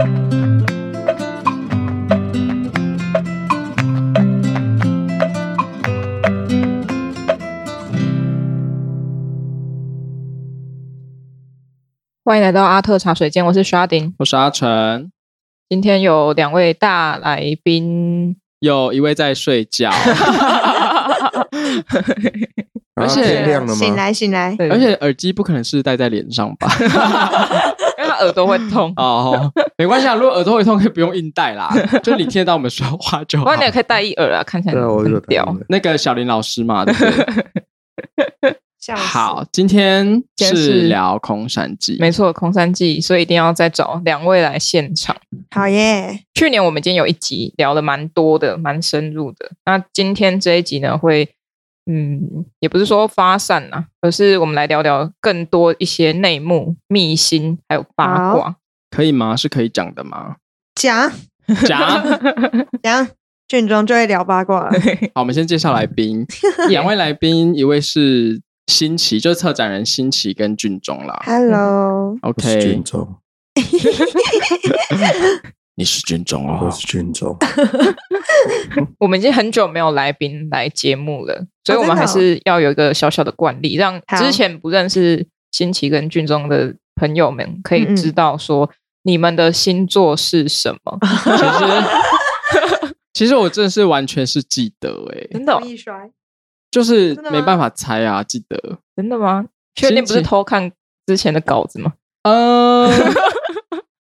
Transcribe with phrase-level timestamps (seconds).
[0.00, 0.08] 欢
[12.38, 15.10] 迎来到阿特茶水间，我是 Sharding，，我是阿成。
[15.68, 19.90] 今天有两位大来宾，有一位在睡觉，
[22.94, 23.76] 而且亮了吗？
[23.78, 26.68] 醒来醒来，而且耳机不可能是戴在脸上吧？
[28.20, 31.68] 耳朵会痛哦，没关系啊，如果耳朵会痛，可以不用硬戴啦，
[32.02, 33.44] 就你听得到我们说话就好。
[33.44, 35.56] 不过你也可以戴一耳啊，看起来很屌。
[35.68, 38.56] 那个小林老师嘛，对不对？
[38.96, 45.14] 好，今天是聊空山记，没错，空山记，所以一定要再找两位来现场。
[45.50, 46.24] 好耶！
[46.34, 49.50] 去年我们已经有一集聊的蛮多的，蛮深入的。
[49.66, 51.28] 那今天这一集呢，会
[51.86, 58.56] 嗯，也不是说发散呐、啊，而是我们来聊聊更多一些内幕、秘辛，还有八卦，
[58.90, 59.36] 可以吗？
[59.36, 60.36] 是可以讲的吗？
[60.74, 61.10] 讲
[61.66, 62.02] 讲
[62.82, 63.08] 讲，
[63.48, 64.70] 俊中就会聊八卦。
[65.14, 66.26] 好，我们先介绍来宾，
[66.68, 68.40] 两位来宾，一位是。
[68.66, 71.20] 新奇就是策展人新奇跟俊中啦。
[71.26, 73.16] Hello，OK，俊中，
[75.80, 77.34] 你是军中哦，我是军中。
[79.00, 88.68] 我们已经很久没有来宾来节目了，所以我们还是要有一个小小的惯例，让之前不认识新奇跟军中的朋友们可以知道说
[89.04, 90.98] 你们的星座是什么。
[91.24, 95.58] 其实， 其实我真的是完全是记得哎，真的。
[96.70, 99.46] 就是没办法猜啊，记得真的吗？
[99.74, 100.70] 确定不是偷看
[101.06, 101.94] 之前的稿子吗？
[102.24, 102.86] 呃，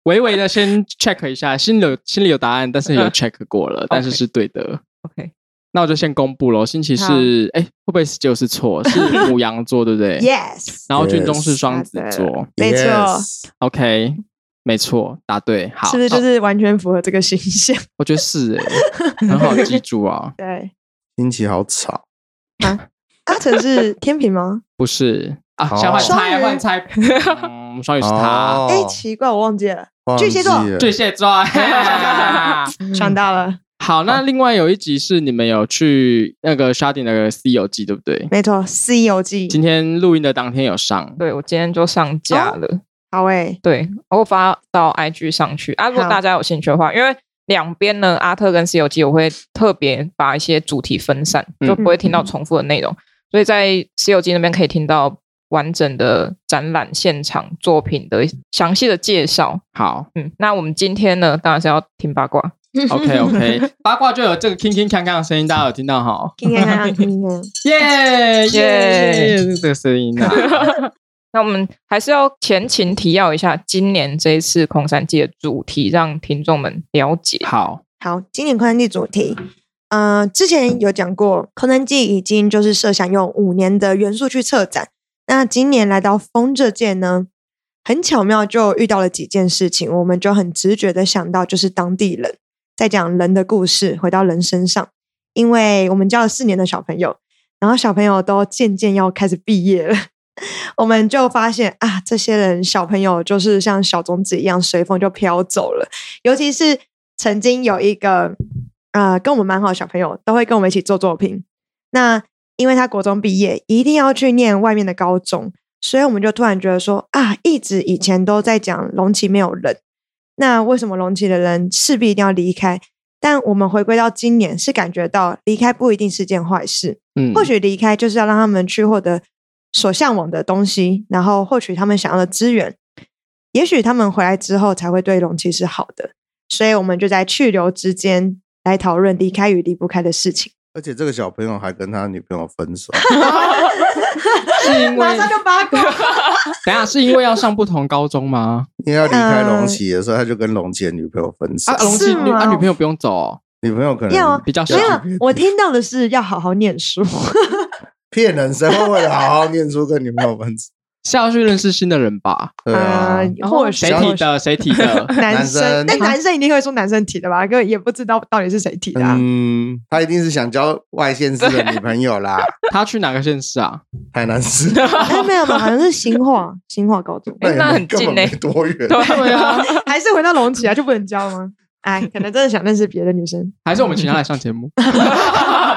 [0.08, 4.80] 微微的先 check 一下，心里有心里有答案，但是有 check 过了，但是是对的。
[5.02, 5.31] OK，
[5.73, 6.66] 那我就先公布了。
[6.66, 8.81] 星期是哎，会不会就是错？
[8.88, 10.17] 是母羊座，对不对？
[10.23, 10.86] Yes。
[10.88, 12.88] 然后俊中是双子座，没错。
[13.59, 14.16] OK，
[14.64, 15.69] 没错，答对。
[15.75, 17.75] 好，是不是就是完全符合这个形象？
[17.99, 18.66] 我觉得是哎，
[19.27, 20.33] 很好记住啊。
[20.38, 20.71] 对，
[21.17, 22.05] 星期好吵。
[22.66, 22.88] 啊，
[23.25, 24.61] 阿成是天平吗？
[24.77, 26.80] 不是啊，想换猜换猜，
[27.43, 28.67] 嗯，双鱼是他。
[28.70, 29.89] 哎，奇怪，我忘记了。
[30.16, 31.44] 巨蟹座，巨蟹座，
[32.94, 33.60] 想到了。
[33.84, 38.28] 好，那另外有一集是你们有去那个 Sharding 那个《C 游记》，对不对？
[38.30, 41.16] 没错，《西游记》今天录音的当天有上。
[41.18, 42.80] 对，我今天就上架了。
[43.12, 45.90] 好诶，对，我发到 IG 上去啊。
[45.90, 47.16] 如果大家有兴趣的话，因为。
[47.48, 52.92] 两边呢，阿特跟西游记，我会特别把一些主题分散，就不会听到重复的内容。
[52.92, 52.98] 嗯、
[53.32, 55.18] 所以在西游记那边可以听到
[55.49, 59.61] 完整的展览现场作品的详细的介绍。
[59.73, 62.53] 好，嗯，那我们今天呢，当然是要听八卦。
[62.91, 66.31] OK OK，八卦就有这个铿铿锵锵的声音，大家有听到哈？
[66.37, 70.30] 铿铿锵铿铿 耶耶，这个声音啊。
[71.33, 77.39] 那我们还是要前情提要一下今年这一次空山祭的主题，让听众们了解。
[77.45, 79.35] 好，好，今年空山祭主题，
[79.89, 84.89] 呃，之前有讲过，空山祭已经就是设想用五年的元素去策展。
[85.27, 87.27] 那今年来到风这届呢，
[87.83, 92.38] 很巧妙就遇到了几件事情，我们就很直觉的想到就是当地人，
[92.76, 94.89] 在讲人的故事，回到人身上。
[95.33, 97.17] 因为我们教了四年的小朋友，
[97.60, 99.95] 然后小朋友都渐渐要开始毕业了。
[100.77, 105.88] 我们就发现啊，这些人小朋友就是像小种子一样，随风就飘走了。
[106.23, 106.80] 尤其是
[107.17, 108.36] 曾经有一个
[108.94, 111.44] 呃，跟我们蛮好的小朋友，都会跟我们一起做作品。
[111.92, 112.23] 那
[112.58, 119.78] 因为他国中毕业，一定要去念外面的高中，所以我们就突然觉得说啊，一直以前都在讲龙崎没有人，
[120.36, 122.82] 那为什么龙崎的人势必一定要离开？
[123.20, 127.00] 但我们回归到今年，是感觉到离开不一定是件坏事。
[127.16, 129.22] 嗯，或许离开就是要让他们去获得。
[129.74, 132.74] 所向往的东西，然后获取他们想要的资源，
[133.51, 136.12] 也许他们回来之后才会对龙崎是好的，
[136.48, 140.54] 所以我们就在去留之间来讨论离开与离不开的事情。
[140.77, 142.94] 而且这个小朋友还跟他女朋友分手，
[144.62, 145.81] 是因为马上就八卦。
[146.68, 148.68] 等下是因为要上不同高中吗？
[148.86, 151.71] 因为要离开龙崎的时候，他就跟龙崎的女朋友分手。
[151.71, 154.75] 啊，龙崎女啊女朋友不用走哦，女朋友可能比较小。
[154.75, 157.03] 没有，我听到的是要好好念书。
[158.12, 160.69] 骗人，谁会为了好好念书跟女朋友分手？
[161.07, 162.50] 是要去认识新的人吧？
[162.65, 164.38] 对啊，或者谁提的？
[164.38, 165.06] 谁提的？
[165.15, 167.48] 男生，但男生一定会说男生提的吧？
[167.48, 169.01] 哥也不知道到底是谁提的。
[169.01, 172.38] 嗯，他一定是想交外县市的女朋友啦。
[172.71, 173.80] 他去哪个县市啊？
[174.12, 174.69] 台南市。
[174.77, 175.57] 哎，没有吧？
[175.57, 177.33] 好像是新化，新化高中。
[177.39, 178.75] 那很近呢，多远？
[178.89, 181.48] 对啊，还是回到龙崎啊，就不能交吗？
[181.83, 184.69] 哎，可能真的想认识别的女生，还是我们请他来上节目，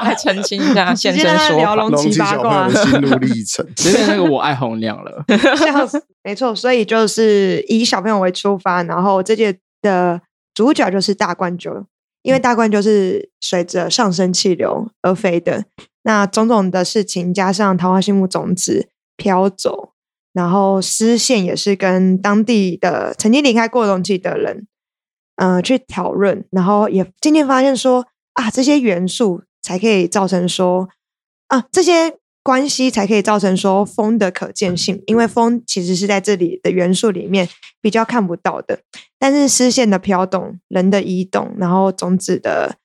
[0.03, 1.75] 来澄清一下， 现身说法。
[1.75, 5.23] 龙崎八卦的心路历程， 有点那个我爱红娘了，
[5.57, 6.03] 笑死。
[6.23, 10.21] 没错，所以就是以小朋友为出发，然后这届的
[10.53, 11.85] 主角就是大冠鷲，
[12.21, 15.65] 因为大冠就是随着上升气流而飞的。
[16.03, 19.93] 那种种的事情，加上桃花心木种子飘走，
[20.33, 24.65] 然后丝线也是跟当地的曾经离开过龙崎的人，
[25.35, 30.89] 呃，去讨论，然后也渐渐发现说啊，这些元素才可以造成说
[31.47, 37.47] 啊，这些关系才可以造成说风的可见性，因为风其实是在这里的元素里面
[37.81, 38.81] 比较看不到的，
[39.19, 42.77] 但是丝线的飘动、人的移动，然后种子的。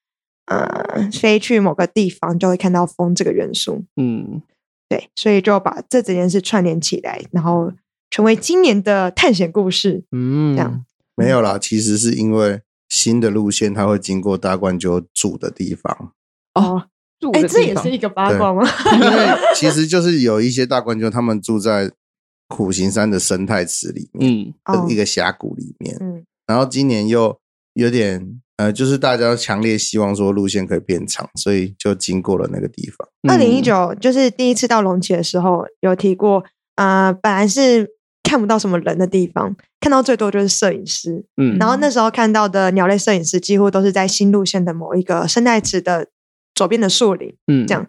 [0.49, 3.82] 呃，飞去某个地方就会看到风这个元素。
[3.96, 4.40] 嗯，
[4.88, 7.73] 对，所以就把这几件事串联起来，然后
[8.11, 10.05] 成为今年的探险故事。
[10.12, 10.84] 嗯，这样
[11.17, 16.12] 没有啦，其实是因为新的路线它会经过大冠就住的地方。
[16.56, 16.82] 哦，
[17.32, 18.62] 哎、欸，这也是一个八卦吗？
[18.94, 21.90] 因为其实就是有一些大冠鷲，他们住在
[22.48, 25.96] 苦行山的生态池里面，嗯，一个峡谷里面。
[26.00, 27.38] 嗯，然后今年又
[27.74, 28.40] 有点。
[28.58, 33.06] 呃，就是大家强烈希望说路线可以变长，所以就经过了那个地方。
[33.28, 36.42] 二零一九就是第一次到龙崎的时候，有提过，
[36.76, 37.86] 呃，本来是
[38.22, 41.26] 看不到什么人的地方，看到最多就是摄影师。
[41.36, 46.08] 嗯，然后那时候看到的鸟类摄影师几乎都是在新路线的某一个生态池的
[46.56, 47.32] 左边的树林。
[47.46, 47.86] 嗯，这样。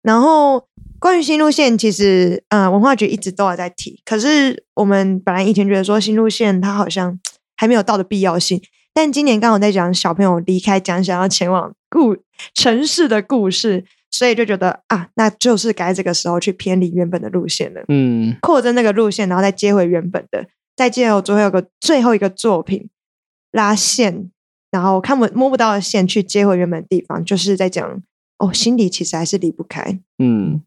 [0.00, 0.66] 然后
[0.98, 7.18] 关于新路线，其实呃，文化局一直都有在提，可是我们本来以前觉得说新路线它好像
[7.56, 8.62] 还没有到的必要性。
[8.94, 12.16] 但今年刚好在讲小朋友离开讲想要前往故
[12.54, 17.84] 城市的故事，所以就觉得啊，那就是该这个时候去偏离原本的路线了。
[17.88, 22.88] 嗯，扩增那个路线，然后再接回原本的，再接回最后一个最后一个作品
[23.50, 24.30] 拉线，
[24.76, 28.02] 然后看不摸不到的线去接回原本的地方，就是在讲
[28.38, 29.98] 哦，心里其实还是离不开。
[30.18, 30.60] 嗯，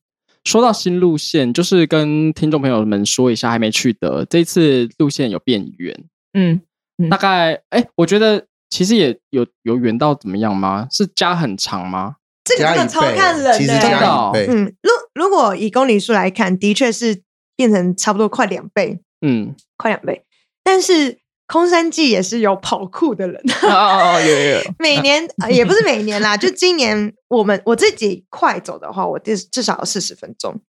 [0.43, 6.03] 说到新路线，就是跟听众朋友们说一下，还没去的这一次路线有变远。
[6.33, 6.61] 嗯。
[7.09, 10.87] 大概哎、欸，我觉得其实也有有远到怎么样吗？
[10.91, 12.15] 是加很长吗？
[12.43, 14.47] 这个真的超看人的，其实加一倍。
[14.49, 17.21] 嗯，如如果以公里数来看，的确是
[17.55, 18.99] 变成差不多快两倍。
[19.21, 20.25] 嗯，快两倍。
[20.63, 21.19] 但是
[21.51, 24.59] 空山记也是有跑酷的人哦有有有。
[24.79, 30.61] 每年也不是每年啦， 就今年我们我自己快走的话，我至至少要四十分钟。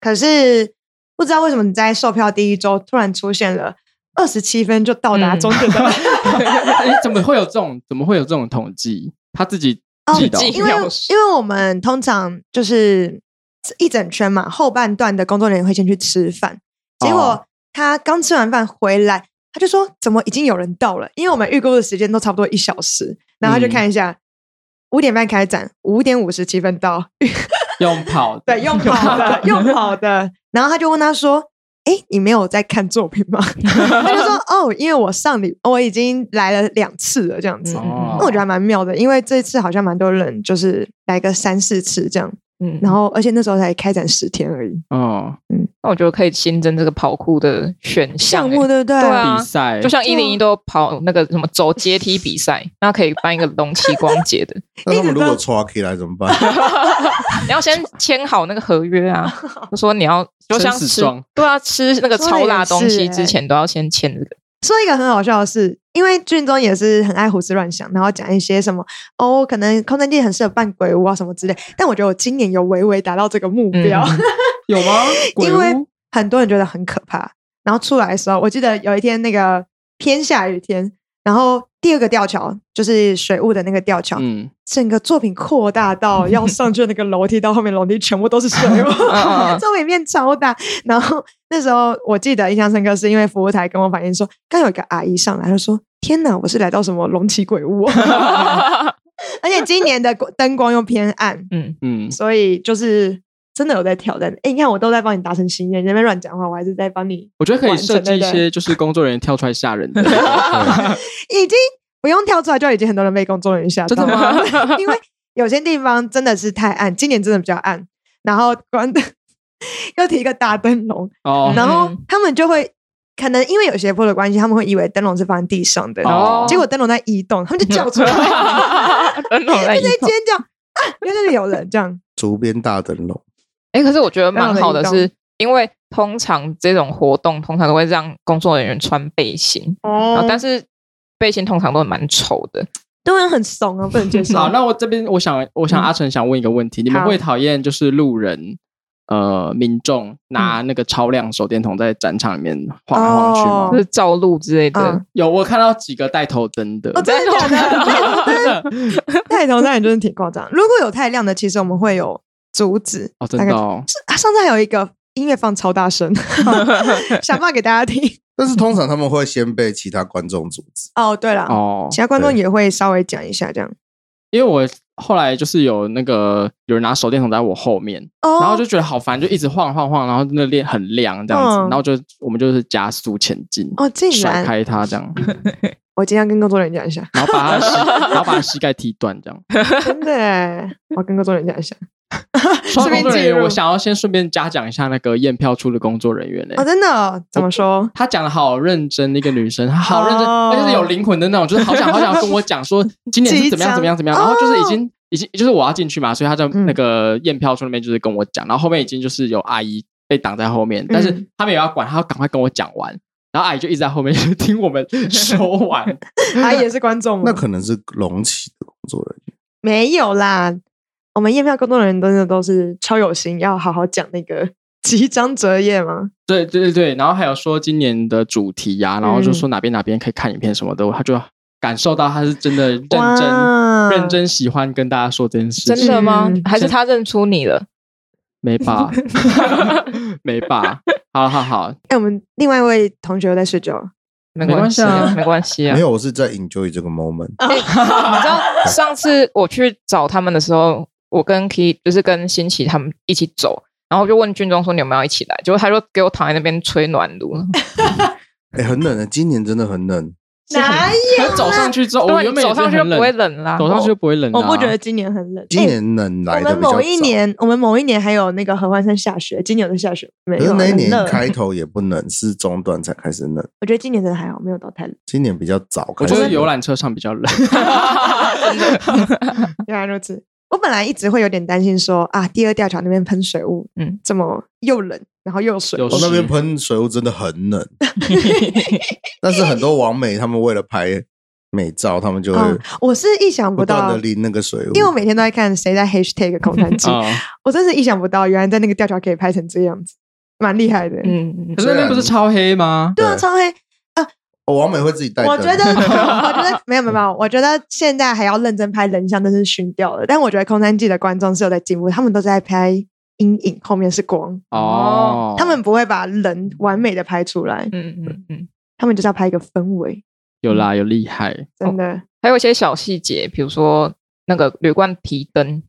[0.00, 0.74] 可是
[1.16, 3.76] 不知道为什么你在售票第一周突然出现了。
[4.14, 7.80] 二十七分就到达终点的、 嗯，怎么会有这种？
[7.88, 9.10] 怎么会有这种统计？
[9.32, 10.20] 他自己哦，
[10.52, 10.70] 因为
[11.08, 13.22] 因为我们通常就是
[13.78, 16.58] 一整圈嘛，后半段的工作人员会先去吃饭，
[17.00, 24.16] 结果他刚吃完饭回来，他就说：“怎么已经有人到了？”因为我们预估的时间都差不多一小时，然后他就看一下，
[24.90, 27.04] 五、嗯、点半开展，五点五十七分到，
[27.80, 31.44] 用跑的，对，用跑的， 用跑的，然后他就问他说。
[31.84, 33.40] 哎，你没有在看作品吗？
[33.42, 37.74] 他就说哦，因为我上礼我已经来了两次了，这样子。
[37.74, 42.32] 那、嗯、我觉得还蛮妙的，因为这次好像蛮多人就是来个三四次这样。
[42.62, 44.70] 嗯，然后而且那时候才开展十天而已。
[44.90, 49.00] 哦，嗯，那我觉得可以新增这个跑酷的选项、项目，对不对？
[49.00, 54.54] 对啊，比赛就像一零一都跑那个什么走阶梯比赛，那可以办一个龙骑光节的。
[54.86, 56.32] 那他们如果刷起来怎么办？
[57.46, 59.32] 你要先签好那个合约啊，
[59.70, 61.02] 就说你要就像吃
[61.34, 64.26] 对啊吃那个超辣东西之前都要先签这个。
[64.62, 68.84] 说一个很好笑的事，因为俊宗也是很爱胡思乱想，然后讲一些什么
[69.18, 71.56] 哦，可能空山祭很适合扮鬼屋啊什么之类。
[71.76, 74.18] 但我觉得我今年有微微达到这个目标，嗯、
[74.68, 75.04] 有吗？
[75.38, 75.74] 因为
[76.10, 77.32] 很多人觉得很可怕，
[77.64, 79.66] 然后出来的时候，我记得有一天那个
[79.98, 80.92] 偏下雨天，
[81.24, 81.62] 然后。
[81.82, 88.84] 第二个吊桥就是水雾的那个吊桥，嗯，整个作品扩大到要上去那个楼梯，到后面楼梯全部都是水雾，
[89.58, 90.56] 作品变超大。
[90.84, 97.84] 然后那时候我记得印象深刻，是因为服务台跟我反映说，刚有一个阿姨上来，她说：“天哪，我是来到什么龙崎鬼屋？”
[99.42, 103.20] 而且今年的灯光又偏暗，嗯嗯，所以就是。
[103.54, 107.28] 真的有在挑战，哎、欸，你看我都在帮你达成心愿，你在那边乱讲话，我还是在帮你。
[107.38, 110.00] 我觉得可以设计一些，就是工作人员跳出来吓人的。
[111.28, 111.58] 已经
[112.00, 113.94] 不用跳出来，就已经很多人被工作人员吓到。
[113.94, 114.32] 真的吗？
[114.80, 114.98] 因为
[115.34, 117.86] 有些地方真的是太暗，今年真的比较暗，
[118.22, 119.02] 然后关灯
[119.98, 122.72] 又提一个大灯笼，哦，然后他们就会
[123.16, 128.10] 可能因为有斜坡的关系，他们会以为灯笼是放在地上的，哦，结果灯笼在移动，他们就叫出来，
[129.28, 129.90] 灯笼在尖
[130.26, 130.46] 叫啊，
[131.02, 133.22] 原来有人这样，竹编大灯笼。
[133.72, 140.62] 哎、欸，可是我觉得蛮好的是，是因为通常这种活动通常都会让工作人员穿背心，哦，但是
[141.18, 142.64] 背心通常都蛮丑的，
[143.02, 144.38] 都会很怂啊，不能接 受。
[144.38, 148.56] 好，那我这边我想，我想阿成想问一个问题：嗯、你们会讨厌就是路人
[149.06, 153.68] 呃民众拿那个超亮手电筒在展场里面晃来晃去吗？
[153.72, 154.80] 就是照路之类的。
[154.80, 158.62] 嗯、有我看到几个带头灯的，哦、真的假的？
[159.28, 160.48] 带头灯也真的挺夸张。
[160.52, 162.20] 如果有太亮的，其实我们会有
[162.52, 163.12] 阻止。
[163.18, 163.82] 哦，真的哦。
[163.86, 166.14] 是上次还有一个音乐放超大声，
[167.22, 168.02] 想办法给大家听。
[168.34, 170.90] 但是通常他们会先被其他观众阻止。
[170.94, 173.70] 哦，对了，哦，其他观众也会稍微讲一下这样。
[174.30, 174.66] 因为我
[174.96, 185.14] 后来就是有那个有人拿手电筒在我后面，哦、然后就觉得好烦，就一直晃晃晃，然后那脸很亮这样子，嗯、然后就我们就是加速前进，哦，竟然甩开他这样。
[185.94, 189.38] 我今天跟工作人员讲一下，然后把他膝，然后把他膝盖踢断这样。
[189.84, 191.76] 真的，我跟工作人员讲一下。
[192.64, 196.54] 说工作人员，我想要先顺便嘉奖一下那个验票处的工作人员呢。
[196.56, 197.22] 哦，真的？
[197.30, 197.88] 怎么说？
[197.94, 204.18] 他讲的好认真，一个女生，她好认真，她就是有灵魂的那种，就是好想好想跟我讲说 今年是怎么样怎么样怎么样。
[204.18, 212.90] 然后就是已经已经就是我要进去嘛，所以他在那个验票处那边就是跟我讲，然后后面已经就是有阿姨被挡在后面，但是他们也要管，他要赶快跟我讲完，
[213.32, 215.84] 然后阿姨就一直在后面听我们说完。
[216.42, 220.54] 阿姨也是观众，那可能是隆起的工作人员，没有啦。
[221.14, 224.48] 我们验票工作人员真的都是超有心，要好好讲那个
[224.82, 226.10] 即将折页吗？
[226.26, 231.20] 对对对对，然后还有说今年的主题呀、啊，然后就说哪边哪边可以看影片什么的，嗯、他就
[231.60, 235.74] 感受到他是真的认真哇认真喜欢跟大家说这件事。
[235.74, 236.30] 真的吗？
[236.32, 237.64] 嗯、还是他认出你了？
[238.40, 238.90] 没吧，
[240.24, 240.80] 没吧。
[241.12, 243.78] 好好好， 哎，我们另外一位同学在睡觉，
[244.32, 245.74] 没关系啊，没关系啊。
[245.74, 247.28] 没有，我是在 enjoy 这个 moment。
[247.28, 250.88] 你知道上次我去找他们的时候。
[251.12, 255.40] 我跟 Key 就是跟新奇他们一起走，然后就问俊中说，你有没有一起来？
[255.44, 257.34] 结果他说给我躺在那边吹暖炉。
[258.56, 260.14] 哎、欸，很冷的，今年真的很冷。
[260.54, 261.34] 哪有？
[261.34, 263.56] 走上去之后，我原本走上去就不会冷啦。
[263.56, 264.30] 走上去就不会冷。
[264.32, 265.46] 我不觉得今年很冷。
[265.48, 270.52] 今年冷来的、欸、我们某一年，我们某一年还有那个合欢山下雪，今年有在下雪没有？
[270.54, 273.36] 那一年开头也不冷，是中段才开始冷。
[273.62, 274.94] 我觉得今年真的还好，没有到太冷。
[275.06, 277.22] 今年比较早，我觉得游览车上比较冷。
[279.68, 280.22] 原来如此。
[280.52, 287.66] 我本来一直会有点担心说，说啊，第二吊桥那边喷水雾，嗯，这么又冷，然后又水，我那边喷水雾真的很冷。
[289.22, 291.02] 但是很多网美他们为了拍
[291.50, 292.40] 美照，他们就会，
[292.82, 296.90] 我是意想不到的淋那个水雾，因为我每天都在看谁在 hashtag 空谈机，
[297.44, 299.94] 我真是意想不到，原来在那个吊桥可以拍成这样子，
[300.38, 300.96] 蛮厉害的。
[301.02, 302.92] 嗯，可是那边不是超黑吗？
[302.94, 303.54] 对啊，超黑。
[304.46, 305.24] 我王美会自己带。
[305.28, 310.04] 我觉得，我觉得没有没有没有，我觉得现在还要认真拍人像，真是熏掉了。
[310.06, 312.70] 但我觉得空山记的观众是有在进步，他们都在拍
[313.18, 317.68] 阴影，后面是光哦，他们不会把人完美的拍出来。
[317.72, 320.02] 嗯嗯嗯，他们就是要拍一个氛围。
[320.40, 322.02] 有啦，有厉害，真的。
[322.20, 323.92] 还有一些小细节，比如说
[324.26, 325.62] 那个旅馆提灯。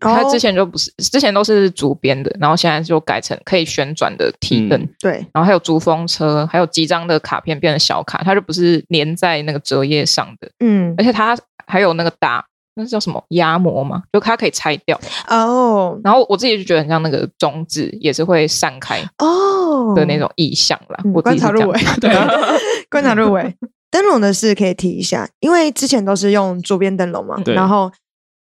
[0.00, 4.80] 他之前就不是，之前都是竹编的，然后现在就改成可以旋转的提灯。
[4.80, 10.48] 嗯、对，然后还有竹风车，还有几张的卡片变成小卡，它就不是粘在那个折页上的。
[10.60, 12.44] 嗯，而且它还有那个打，
[12.76, 14.04] 那是叫什么压模嘛？
[14.12, 14.98] 就它可以拆掉。
[15.28, 21.00] 哦，然后我自己就觉得很像那个中指，也是会散开哦的那种意象啦。
[21.04, 22.10] 哦、我观察入围， 对，
[22.88, 23.56] 观察入围。
[23.90, 27.90] 灯笼的事可以提一下，因为之前都是用竹编灯笼嘛，然后。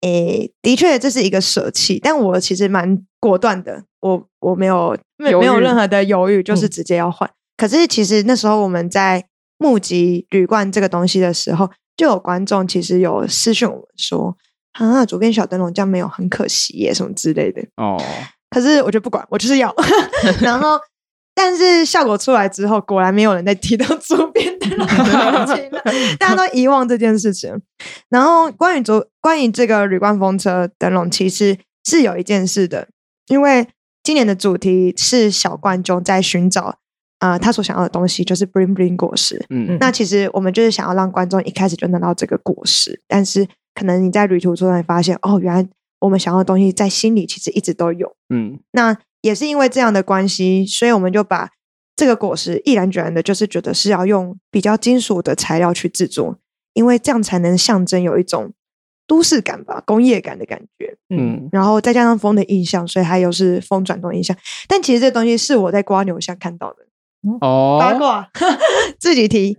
[0.03, 7.29] 诶，的确这是一个舍弃，但我其实蛮果断的，我我没有没有没有任何的犹豫，就是直接要换。
[7.29, 9.25] 嗯、可是其实那时候我们在
[9.59, 14.37] 募集铝罐这个东西的时候，就有观众其实有私讯我们说，
[14.73, 17.62] 啊，左边小灯笼这样没有，很可惜耶，什么之类的。
[17.76, 18.00] 哦，
[18.50, 19.75] 可是我就不管，我就是要，
[20.41, 20.79] 然后。
[21.38, 24.87] 但是效果出来之后，果然没有人再提到竹编灯笼，
[26.19, 27.55] 大家都遗忘这件事情。
[28.09, 32.88] 然后关于竹，关于这个铝罐风车灯笼，其实是有一件事的，
[33.28, 33.69] 因为
[34.02, 36.78] 今年的主题是小观众在寻找
[37.19, 39.45] 啊、呃，他所想要的东西，就是 bling bling 果实。
[39.50, 39.78] 嗯嗯。
[39.78, 45.69] 那其实我们就是想要让观众一开始就拿到这个果实，但是可能你在旅途中会发现，哦，原来
[46.00, 48.16] 我们想要的东西在心里其实一直都有。
[48.31, 48.59] 嗯。
[48.73, 48.97] 那。
[49.26, 51.50] 也是因为这样的关系，所以我们就把
[51.97, 56.38] 这个果实毅然决然的，就是觉得是要用比较金属的材料去制作，
[56.75, 58.52] 因为这样才能象征有一种
[59.09, 60.97] 都市感吧，工业感的感觉。
[61.11, 64.37] 嗯，然后再加上风的印象，所以它又是风转动印象。
[64.68, 66.76] 但其实这东西是我在瓜牛巷看到的
[67.40, 68.28] 哦，八卦
[69.00, 69.59] 自己提。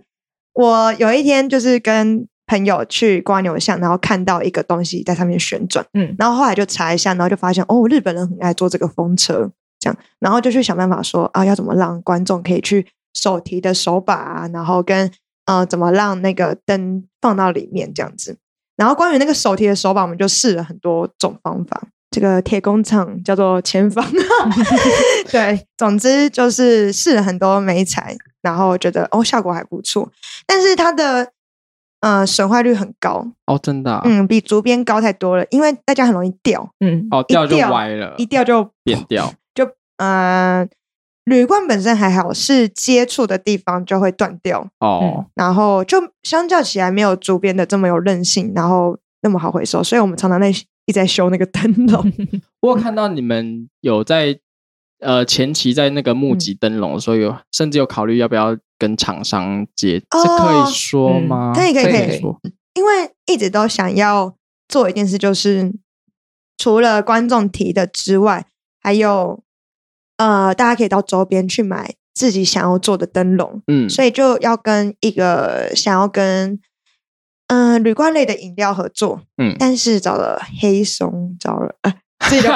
[0.54, 2.26] 我有一天就是跟。
[2.50, 15.10] 朋友去瓜牛巷，然后看到一个东西在上面旋转，嗯，然后后来就查一下，然后就发现哦，日本人很爱做这个风车，这样，然后就去想办法说啊，要怎么让观众可以去手提的手把啊，然后跟
[15.46, 18.38] 呃，怎么让那个灯放到里面这样子。
[18.76, 24.04] 然后关于那个手提的手把，我们就试了很多种方法，这个铁工厂叫做前方。
[25.30, 30.08] 对，总之就是试了很多媒材，然后觉得哦效果还不错，
[30.46, 31.32] 但是它的
[32.00, 39.32] 呃损坏率很高哦，真的、啊，嗯，比竹编高太多了，因为大家很容易掉，嗯，哦掉就歪了，一掉就扁掉，
[39.98, 40.68] 就呃
[41.24, 52.12] 铝罐本身还好，是接触的地方就会断掉哦、嗯，然后就相较起来没有竹编的这么有韧性，然后那么好回收，所以我们常常在一直在修那个灯笼。
[52.62, 54.40] 我有看到你们有在。
[55.00, 61.52] 呃，前期在那个募集灯笼所以，有甚至有考虑要不要跟厂商接，这可以说吗？
[61.54, 62.36] 可以，可以，可以说。
[62.74, 64.34] 因为一直都想要
[64.66, 65.72] 做一件事，就是
[66.56, 68.46] 除了观众提的之外，
[68.82, 69.40] 还有
[70.18, 73.62] 呃，大家可以到周边去买自己想要做的灯笼。
[73.66, 76.60] 嗯，所以就要跟一个想要跟
[77.48, 79.22] 嗯铝罐类的饮料合作。
[79.38, 81.94] 嗯，但是找了黑松，找了呃。
[82.28, 82.48] 自己的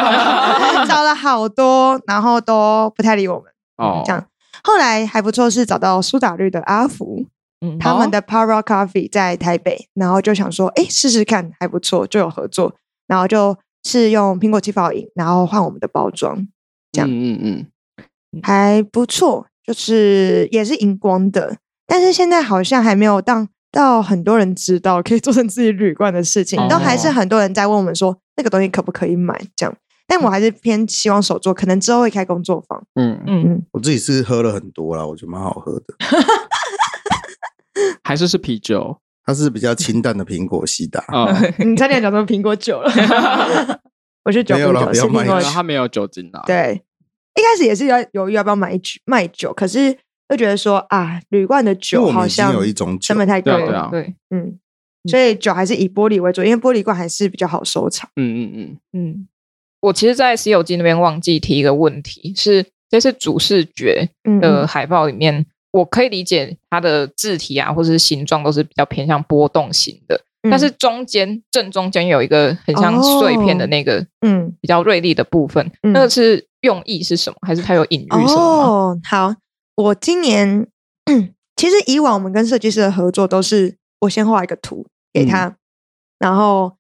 [0.89, 3.45] 找了好多，然后都不太理我们。
[3.77, 4.27] 哦，这样
[4.65, 7.25] 后来还不错，是找到苏打绿的阿福，
[7.61, 12.75] 嗯，他们的 Power Coffee 在台北，然后就想说，哎，试试看，还不错，就有合作，
[13.07, 16.47] 然后就是用苹果气泡饮，然后换我们的包装，
[16.93, 17.67] 这样，嗯嗯
[18.33, 21.57] 嗯，还不错，就是也是荧光的，
[21.87, 28.19] 但是现在好像还没有当到很多人知道可以做成自己铝罐的事情，都还是很多人在问我们说。
[28.35, 29.39] 那个东西可不可以买？
[29.55, 32.83] 这样，但我还是偏希望手做，可能之后会开工作坊。
[32.95, 35.85] 嗯嗯嗯，我自己是喝了很多啦，我觉得蛮好喝的。
[38.03, 41.05] 还是是啤酒，它是比较清淡的苹果西打。
[41.09, 41.31] 哦、
[41.63, 42.91] 你差点讲成苹果酒了。
[44.25, 46.43] 我是酒，没有了，不要买酒，它没有酒精的。
[46.47, 46.83] 对，
[47.35, 49.97] 一开始也是要犹豫要不要买酒卖酒，可是
[50.29, 53.67] 又觉得说啊，铝罐的酒好像有一种成本太高了。
[53.67, 54.59] 对啊，对，嗯。
[55.11, 58.09] 所以酒还是以玻璃为主，因为玻璃罐还是比较好收藏。
[58.15, 59.29] 嗯嗯嗯嗯。
[59.81, 64.09] 我其实，在《西游记》那边忘记提一个问题，是这次主视觉
[64.41, 77.37] 的海报里面，嗯嗯，我可以理解它的字体啊，或者是形状都是比较偏向波动型的，嗯、但是中间正中间有一个很像碎片的那个，嗯，比较锐利的部分，嗯、那个是用意是什么？
[77.47, 78.41] 还是它有隐喻什么？
[78.41, 79.35] 哦，好，
[79.77, 80.67] 我今年
[81.57, 84.87] 其实以往我们跟设计师的合作都是我先画一个图。
[85.15, 85.57] 给他，嗯、
[86.21, 86.79] 然后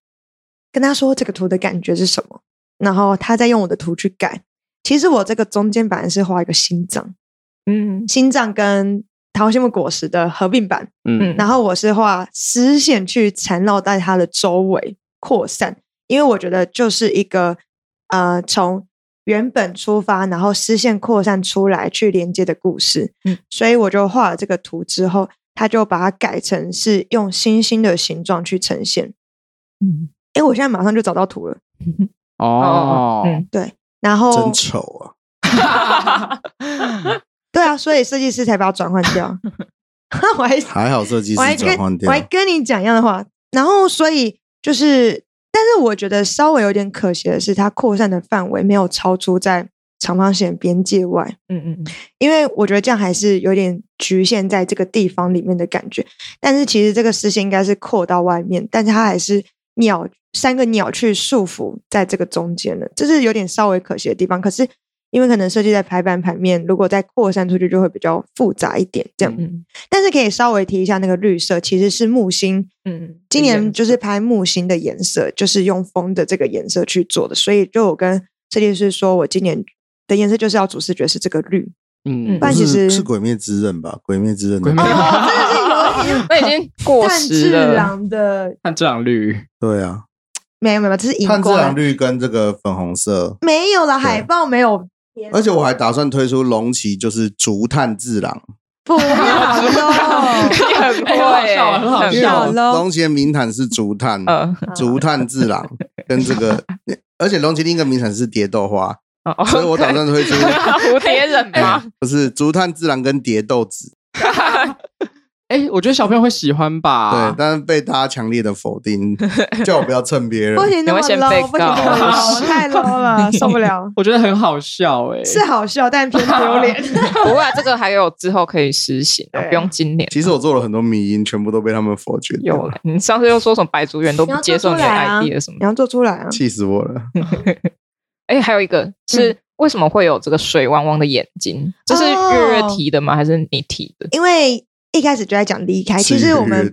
[0.72, 2.40] 跟他说这个图的感觉是什么，
[2.79, 4.40] 然后他再用我的图去改。
[4.83, 7.14] 其实我这个中间本来是画一个心脏，
[7.66, 17.57] 嗯，心脏跟桃心木果实的合并版，嗯，然后我是画丝线去缠绕在它的周围扩散，因为我觉得就是一个
[18.09, 18.87] 呃从
[19.25, 25.29] 原本出发，然后丝线扩散出来去连接的故事，嗯，所以我就画了这个图之后。
[25.55, 29.12] 他就把它改成是用星星的形状去呈现。
[29.85, 31.59] 嗯，哎，我现在马上就找到图了。
[32.38, 36.40] 哦， 嗯，对，然后真丑啊！
[37.53, 39.38] 对啊，所以设计师才把它转换掉。
[40.38, 42.09] 我还 还好，设计师转换掉。
[42.09, 43.25] 我还跟你讲一样的话。
[43.51, 49.69] 然后，所以就是，但是我觉得稍微有点可惜的是，它扩散的范围没有超出在。
[50.05, 51.87] 长方形边界外，嗯嗯嗯，
[52.19, 56.05] 因为我觉得这样还是有点局限在这个地方里面的感觉。
[56.41, 59.45] 但是其实这个视线应该是扩到外面，但是它还是
[59.77, 64.41] 鸟三个鸟去束缚在这个中间的，这是有点稍微可惜的地方。
[64.41, 64.69] 可是
[65.12, 69.07] 因为可能设计在排版盘面，如果再扩散出去就会比较复杂一点。
[69.16, 77.35] 这样，嗯，但是可以稍微提一下那个绿色，其实是木星，嗯，今年就是拍木星的颜色，就是用风的这个颜色去做的。
[77.37, 78.20] 所以就我跟
[78.51, 79.64] 设计师说，我今年。
[80.09, 81.66] 的颜色就是要主视觉是这个绿，
[82.05, 83.98] 嗯，但其实是，是鬼灭之刃吧？
[84.03, 87.61] 鬼灭之刃 真的是有已经过 时了。
[87.61, 90.03] 炭治郎的炭治郎绿，对啊，
[90.59, 94.87] 没有没有，这是荧光炭治郎绿跟这个粉红色没有了，海报没有，
[95.33, 98.42] 而且我还打算推出龙旗，就是竹炭治郎，
[98.85, 102.51] 不要喽， 你很会，很好笑。
[102.53, 104.25] 龙旗的名产是竹炭，
[104.75, 105.68] 竹炭治郎
[106.09, 106.62] 跟这个，
[107.18, 108.96] 而且龙旗另一个名产是蝶豆花。
[109.25, 109.46] Oh.
[109.46, 111.79] 所以我打算推出蝴蝶忍吗？
[111.81, 111.83] 欸？
[112.01, 113.96] 不是，竹炭治郎跟蝶豆子。
[115.53, 117.11] 哎、欸，我觉得小朋友会喜欢吧？
[117.31, 119.15] 对，但是被大家强烈的否定，
[119.67, 120.57] 叫我不要蹭别人。
[120.57, 123.83] 不行那么 low，不行那么 low，太 low 了，受不了。
[123.95, 126.75] 我觉得很好笑，欸，哎，是好笑，但偏丢脸。
[127.23, 130.09] 不过这个还有之后可以实行，不用今年。
[130.11, 132.35] 其实我做了很多迷因，全部都被他们否决。
[132.43, 135.59] 有了，你上次又说什么白竹园都不接受你的 idea 什么？
[135.61, 136.31] 你要做出来啊！
[136.31, 137.03] 气死我了。
[138.29, 141.75] 哎，还有一个是为什么会有这个水汪汪的眼睛？
[141.85, 143.15] 这是月月提的吗？
[143.15, 144.09] 还是你提的？
[144.12, 146.72] 因为一开始就在讲离开，其实我们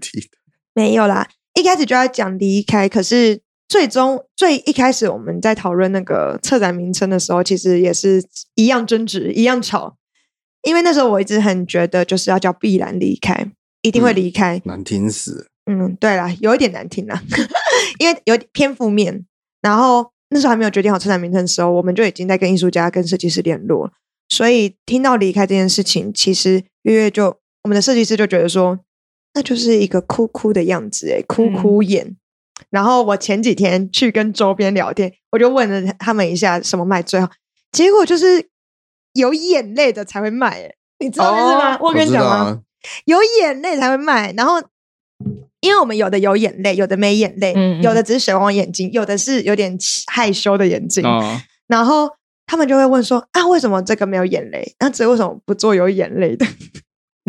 [0.74, 1.28] 没有啦。
[1.60, 8.24] 一开始就在讲离开，可是最终最一开始我们在讨论那个策展名称的时候，其实也是
[8.56, 9.96] 一样争执，一样吵。
[10.64, 13.50] 因为那时候我一直很觉得，就是要叫必然离开，
[13.82, 15.48] 一定会离开，嗯、难听死。
[15.66, 17.24] 嗯，对啦，有一点难听啦，
[18.00, 19.26] 因为有点偏负面。
[19.62, 23.92] 然后那时候还没有决定好策展名称的时候，我们就已经在跟艺术家、跟设计师联络。
[24.28, 27.38] 所以听到离开这件事情，其实月月就
[27.70, 28.80] 我们的设计师就觉得说，
[29.36, 32.04] 那就是一个哭哭的样子，诶，哭哭眼。
[32.08, 32.18] 嗯
[32.72, 37.30] 然后我前几天去跟周边聊天，我就问了他们一下什么卖最好，
[37.72, 38.50] 结果就是
[39.14, 41.76] 有眼泪的才会卖，哎，你知道是吗？
[41.76, 42.36] 哦、我跟你讲吗？
[42.36, 42.60] 啊、
[43.06, 44.34] 有眼泪才会卖。
[44.34, 44.62] 然后，
[45.62, 49.78] 因为我们有的有眼泪，有的没眼泪，嗯嗯有的只是水汪眼睛，有的是有点
[50.12, 51.04] 害羞的眼睛。
[51.06, 52.10] 哦、然后
[52.46, 54.76] 他们就会问说：啊，为什么这个没有眼泪？
[54.80, 56.46] 那这为什么不做有眼泪的？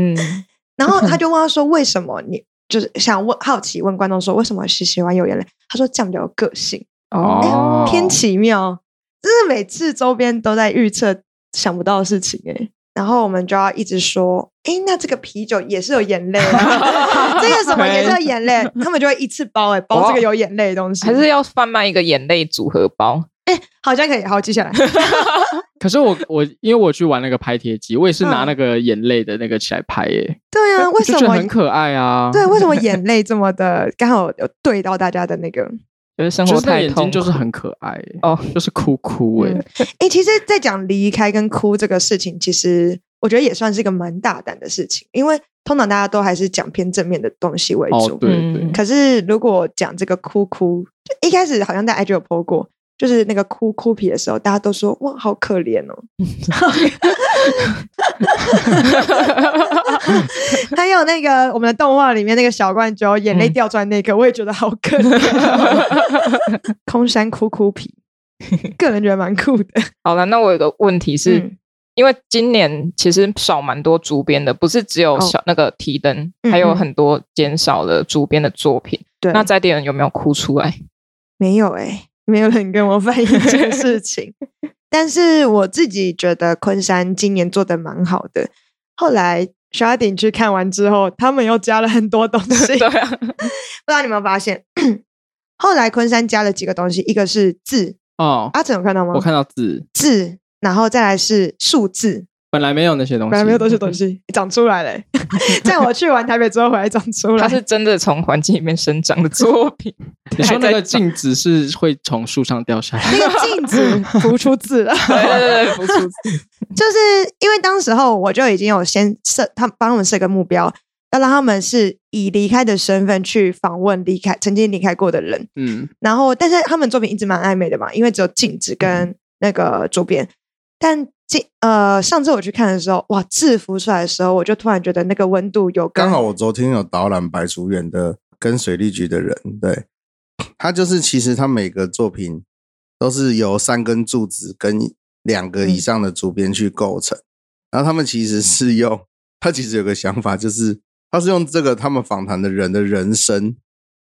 [0.00, 0.44] 嗯，
[0.76, 2.44] 然后他就问他说：为什么你？
[2.68, 5.44] 就是想问，好奇问观众说，为什么是喜欢有眼泪？
[5.68, 8.78] 他说这样比较有个性哦，偏奇妙，
[9.20, 16.38] 就是每次周边都在预测想不到的事情哎，然后我们就要一直说，哎，那这个啤酒也是有眼泪，
[17.42, 23.24] 这个什么也是有眼泪，他们就会一次包哎，包这个有眼泪的东西，还是要贩卖一个眼泪组合包？
[23.54, 24.72] 哎，好像可以，好记下来。
[25.80, 30.38] 可是我我因为我去玩那个拍贴机，我也是拿那个眼泪的那个起来拍耶。
[30.50, 32.30] 对啊，为什么很可爱啊？
[32.32, 35.70] 对，为什么眼泪这么的刚好有对到大家的那个？
[36.18, 39.52] 就是生活太痛，就是很可爱哦，就是哭哭哎。
[40.00, 48.18] 哎，其实，在讲离开跟哭这个事情，其实我觉得也算是一个蛮大胆的事情，因为通常大家都还是讲偏正面的东西为主。
[48.18, 48.70] 对对。
[48.70, 52.68] 可是如果讲这个哭哭，就一开始好像在 IG 有 po 过。
[53.00, 56.04] 就是那个哭哭皮的时候，大家都说哇，好可怜哦。
[60.76, 66.60] 还有那个我们的动画里面那个小冠军眼泪掉出来那个，嗯、我也觉得好可怜。
[66.84, 67.90] 空山哭哭皮，
[68.76, 69.64] 个人觉得蛮酷的。
[70.04, 71.56] 好了，那我有个问题是，嗯、
[71.94, 79.00] 因为今年其实少蛮多主编的，不是只有小那个提灯，哦、还有很多减少了主编的作品。
[79.20, 80.74] 对、嗯，那在地人有没有哭出来？
[81.38, 82.09] 没有哎、欸。
[82.30, 84.32] 没有人跟我反映这个事 情，
[84.88, 88.48] 但是我自己觉得昆山今年做的蛮好的。
[88.96, 92.66] 后来小阿顶去看完之后，他们又加了很多东西。
[92.78, 93.34] 对啊，不知
[93.86, 94.64] 道你有没有发现？
[95.58, 99.12] 后来昆山加了几个东西，一个是字哦，阿成有看到吗？
[99.14, 102.26] 我看到字字，然后再来是数字。
[102.50, 105.00] 本来没有那些东西，本来没有那些东西 长出来了。
[105.62, 109.94] 在我去完台北之后回来长出来，它是真的从环境里面生长的作品。
[110.36, 113.04] 你说那个镜子是会从树上掉下来？
[113.12, 116.10] 那个镜子浮出字了，对对对，浮出字。
[116.74, 116.98] 就是
[117.38, 120.72] 因为当时候我就已经有先设，他帮我们设个目标，
[121.12, 125.46] 要让他们是以离开的身份去访问离开曾经离开过的人。
[125.54, 130.28] 嗯，然后但是他们作品一直蛮暧昧的嘛，因为只有镜子跟那个主编，
[130.76, 131.06] 但。
[131.60, 136.20] 呃，上次我去看的时候，哇，制服出来的时候，我就突然觉得那个温度有刚好。
[136.22, 139.84] 我昨天有导览白竹园的跟水利局的人，对，
[140.58, 142.42] 他就是其实他每个作品
[142.98, 144.80] 都是由三根柱子跟
[145.22, 147.22] 两个以上的竹编去构成，嗯、
[147.72, 149.00] 然后他们其实是用
[149.38, 153.54] 他其实有个想法，就是他是用这个他们访谈的人的人生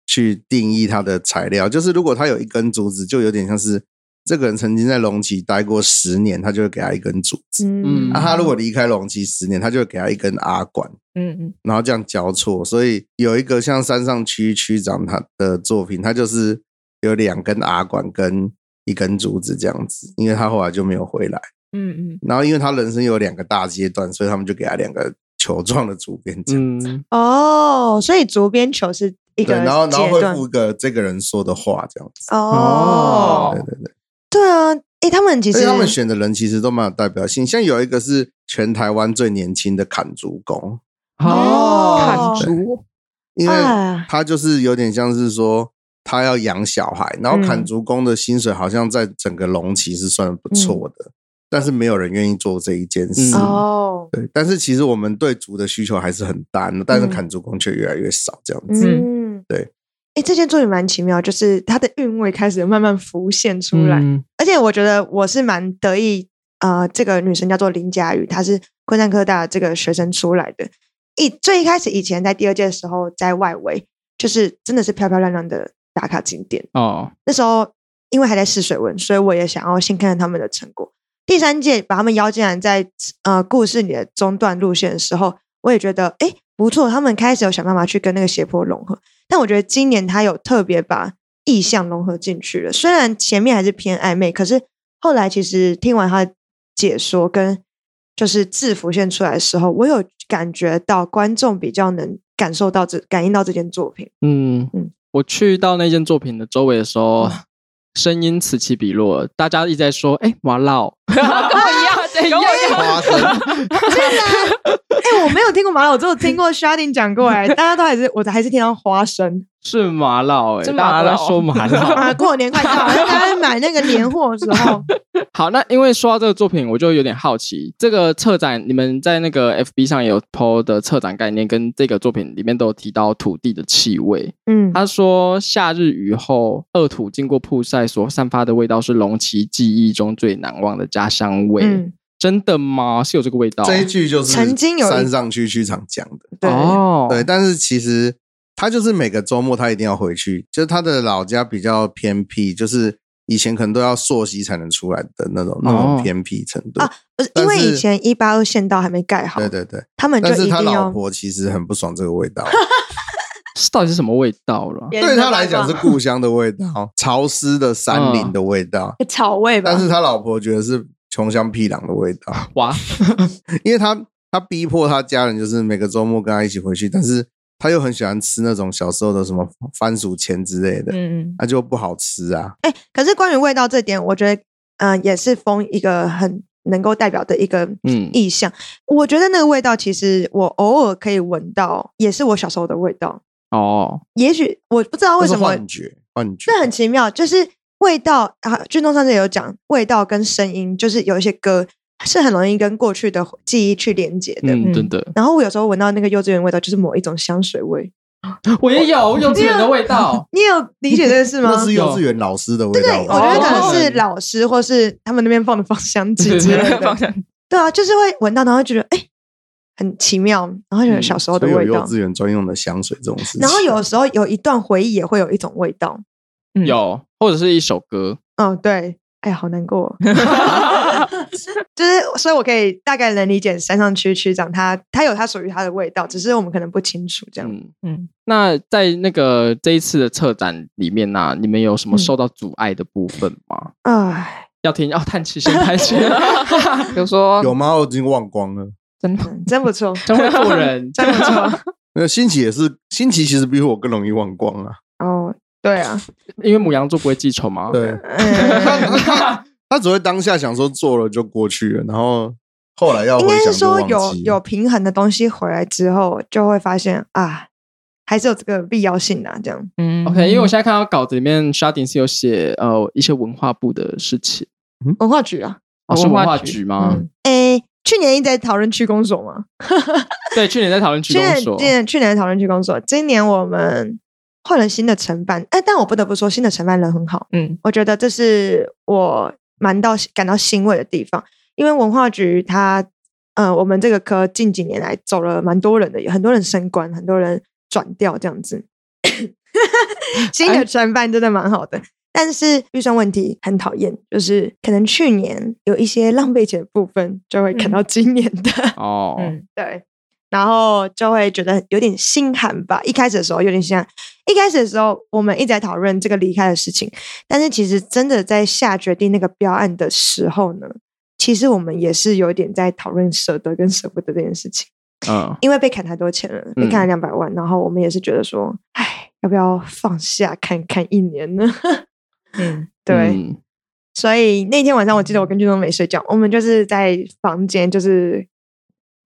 [0.06, 3.84] 去定义他的材料，就是如果他有一根竹子，就有点像是。
[4.30, 7.66] 这个人曾经在龙崎待过十年，他就会给他一根竹子。
[7.66, 10.88] 嗯，那、啊、他如果离开龙崎十年，他就会给他一根阿管。
[11.16, 16.62] 嗯嗯，然后这样交错，所以有一个像山上区区长他的作品，他就是
[17.02, 18.52] 有两根阿管跟
[18.86, 21.42] 一根竹子这样子，因为他后来就没有回来。
[21.76, 27.02] 嗯嗯，然后因为他人生有两个大阶段，所以他们就给他两个球状的竹编这样子。
[27.10, 32.36] 哦，所以竹编球是一个，然后然后会附个这个人说的话这样子。
[32.36, 33.92] 哦，对对对。
[34.30, 40.80] 对啊，哎，他们其实他们选的人其实都蛮有代表性，像有一个是全台湾最年轻的砍竹工
[41.18, 42.86] 哦，砍竹，
[43.36, 43.56] 因为
[44.08, 45.72] 他就是有点像是说
[46.04, 51.14] 他要养小孩，然后砍竹工的薪水好像在整个龙崎是算不错的，嗯、
[51.50, 54.08] 但是没有人愿意做这一件事哦。
[54.12, 59.74] 嗯、对，但是其实我们对竹的需求还是很大，但是砍竹工却越来越少，这样子，嗯，对。
[60.20, 66.28] 哎，这件作品蛮奇妙，就是它的韵味开始慢慢浮现出来，嗯、而且我觉得我是蛮得意
[66.58, 66.88] 啊、呃。
[66.90, 70.68] 这个女生叫做林佳宇，她是昆山科大这个学生出来的。
[71.16, 73.86] 一最一开始以前在第二届的时候，在外围
[74.18, 77.10] 就是真的是漂漂亮亮的打卡景点哦。
[77.26, 77.72] 那时候
[78.10, 80.92] 因为还在试水温，所以我也想要先看看他们的成果。
[81.26, 82.90] 第三届把他们邀进来在，在
[83.24, 89.00] 呃故事里的中段路线的时候，我也觉得哎不错，他们开始有想办法去跟那个斜坡融合。
[89.30, 91.14] 但我觉得今年他有特别把
[91.46, 92.74] 意象融合进去了。
[92.74, 94.62] 虽然前面还是偏暧昧，可是
[95.00, 96.30] 后来其实听完他
[96.76, 97.64] 解说跟
[98.16, 104.10] 就是字浮现出来的时候，我有感觉到观众比较能感受到这感应到这件作品。
[104.20, 107.24] 嗯嗯，我去到那件作品的周围的时候。
[107.24, 107.32] 嗯
[107.96, 110.76] 声音此起彼落，大家一直在说：“哎、欸，麻辣，
[111.08, 111.79] 跟我
[112.26, 112.80] 一样，跟我一样。
[112.80, 113.12] 花生”
[113.70, 114.80] 真的？
[114.90, 117.28] 哎、欸，我没有听过麻辣，我只有听过 Sharding 讲过。
[117.28, 119.46] 哎，大家都还是，我还是听到花生。
[119.62, 122.14] 是麻辣哎、欸，是麻辣说麻辣 啊！
[122.14, 124.82] 过年快到了，大家买那个年货的时候。
[125.34, 134.34] 好，那因为说到这个作品，我就有点好奇，这个策展你们在那个 FB 上有 po 的策展概念，跟这个作品里面都有提到土地的气味。
[134.46, 141.64] 嗯，他说夏日雨后，恶土经过曝晒所散发的味道是龙崎记忆中最难忘的家乡味。
[141.66, 143.04] 嗯，真的吗？
[143.04, 143.64] 是有这个味道？
[143.64, 146.08] 这一句就是曾经有山上区区长讲
[146.40, 146.50] 的。
[146.50, 148.18] 哦，对，但是其实。
[148.62, 156.92] 他就是每个周末他一定要回去，就是他的老家比较偏僻，就是以前可能都要溯溪才能出来的那种那种偏僻程度啊。
[157.16, 162.46] 不是因为以前一八二县道还没盖好，对对对，他们就但是他老婆其实很不爽这个味道，
[163.72, 164.90] 到底是什么味道了？
[164.92, 169.72] 对他来讲是故乡的味道，潮湿的山林的味道， 草味吧。
[169.72, 172.74] 但是他老婆觉得是穷乡僻壤的味道，哇！
[173.64, 177.28] 因为他他逼迫他家人就是每个周末跟他一起回去，但是。
[177.62, 179.46] 他又很喜欢吃那种小时候的什么
[179.78, 182.54] 番薯钱之类的，嗯，那就不好吃啊。
[182.62, 184.42] 哎、欸，可是关于味道这点，我觉得，
[184.78, 188.50] 嗯、呃，也是风一个很能够代表的一个嗯意象。
[188.86, 193.24] 我觉得那个味道，其实我偶尔可以闻到，也是我小时候的味道。
[193.52, 197.46] 哦，也许我不知道为什么幻觉，幻觉，这很奇妙，就是
[197.80, 198.64] 味道啊。
[198.70, 201.68] 俊东上次也有讲，味道跟声音，就是有一些歌。
[202.06, 205.06] 是很容易跟过去的记忆去连接的，嗯，真的。
[205.14, 207.92] 然后我有时候闻到那个幼稚园味道，就是某一种香水味。
[208.62, 211.52] 我也有幼稚园的味道， 你有理解这个事吗？
[211.54, 212.88] 那是幼稚园老师的味道。
[212.88, 217.14] 对，我觉得可能是老师，或是他们那边放的芳香剂之类的。
[217.50, 219.06] 对啊，就是会闻到，然后觉得哎，
[219.76, 221.74] 很奇妙，然后有小时候的味道。
[221.74, 223.42] 幼稚园专用的香水这种事情。
[223.42, 226.00] 然后有时候有一段回忆也会有一种味道，
[226.66, 228.18] 有或者是一首歌。
[228.38, 228.98] 嗯，对。
[229.22, 229.94] 哎呀，好难过。
[231.76, 237.52] 就是，所以我可以大概能理解山上区区长他他有他属于他的味道，只是我们可能不清楚这样。
[237.52, 243.72] 嗯，嗯，那在那个这一次的策展里面呢、啊，你们有什么受到阻碍的部分吗？
[243.84, 244.16] 哎、嗯，
[244.62, 245.96] 要听要叹气先叹气。
[246.96, 247.76] 比如说有吗？
[247.76, 248.70] 我已经忘光了。
[249.02, 251.60] 真的真不错，真会做人，真不错。
[251.94, 254.72] 那新奇也是，新奇其实比我更容易忘光啊。
[255.60, 255.62] 哦。
[255.62, 256.02] 对啊，
[256.44, 257.70] 因为母羊座不会记仇嘛。
[257.72, 257.92] 对，
[259.70, 262.34] 他，只会当下想说做了就过去了，然后
[262.78, 267.48] 后来要回想应该是说有有平衡的东西回来之后，就会发现啊，
[268.06, 269.70] 还是有这个必要性的、啊、这样。
[269.78, 274.48] 嗯，OK，因为我现在看到稿子里面，Sharding 是有写呃一些文化部的事情，
[274.86, 276.98] 嗯、文化局啊，哦、是文化局吗？
[277.24, 279.44] 哎、嗯，去年一直在讨论区公所嘛。
[280.34, 284.00] 对，去年在讨论区公所，去年去年在讨论区公所，今年我们。
[284.44, 287.28] 换了新的承办，哎，但我不得不说，新的承办人很好。
[287.32, 291.24] 嗯，我觉得这是我蛮到感到欣慰的地方，
[291.56, 292.84] 因为文化局他，
[293.36, 298.66] 呃，我们这个科近几年来走了蛮多人的，有很多人升官，很多人转调这样子。
[300.34, 308.52] 新的承办真的蛮好的，哎、但是预算问题很讨厌，就是可能去年有一些浪费钱的部分，就会看到今年的。
[308.56, 309.84] 嗯、哦，嗯， 对。
[310.30, 312.82] 然后就会觉得有点心寒吧。
[312.84, 313.88] 一开始的时候有点心寒。
[314.32, 316.92] 一开始的时候，我们一直在讨论这个离开的事情。
[317.28, 320.68] 但是其实真的在下决定那个标案的时候呢，
[321.18, 324.68] 其实我们也是有点在讨论舍得跟舍不得这件事情。
[325.10, 327.36] 嗯，因为被砍太多钱了，被砍了两百万，嗯。
[327.36, 331.46] 然后我们也是觉得说，哎，要不要放下看看一年呢？
[332.38, 332.96] 嗯，对。
[332.96, 333.38] 嗯，
[333.96, 338.28] 所以那天晚上，我记得我跟俊东没睡觉，我们就是在房间就是。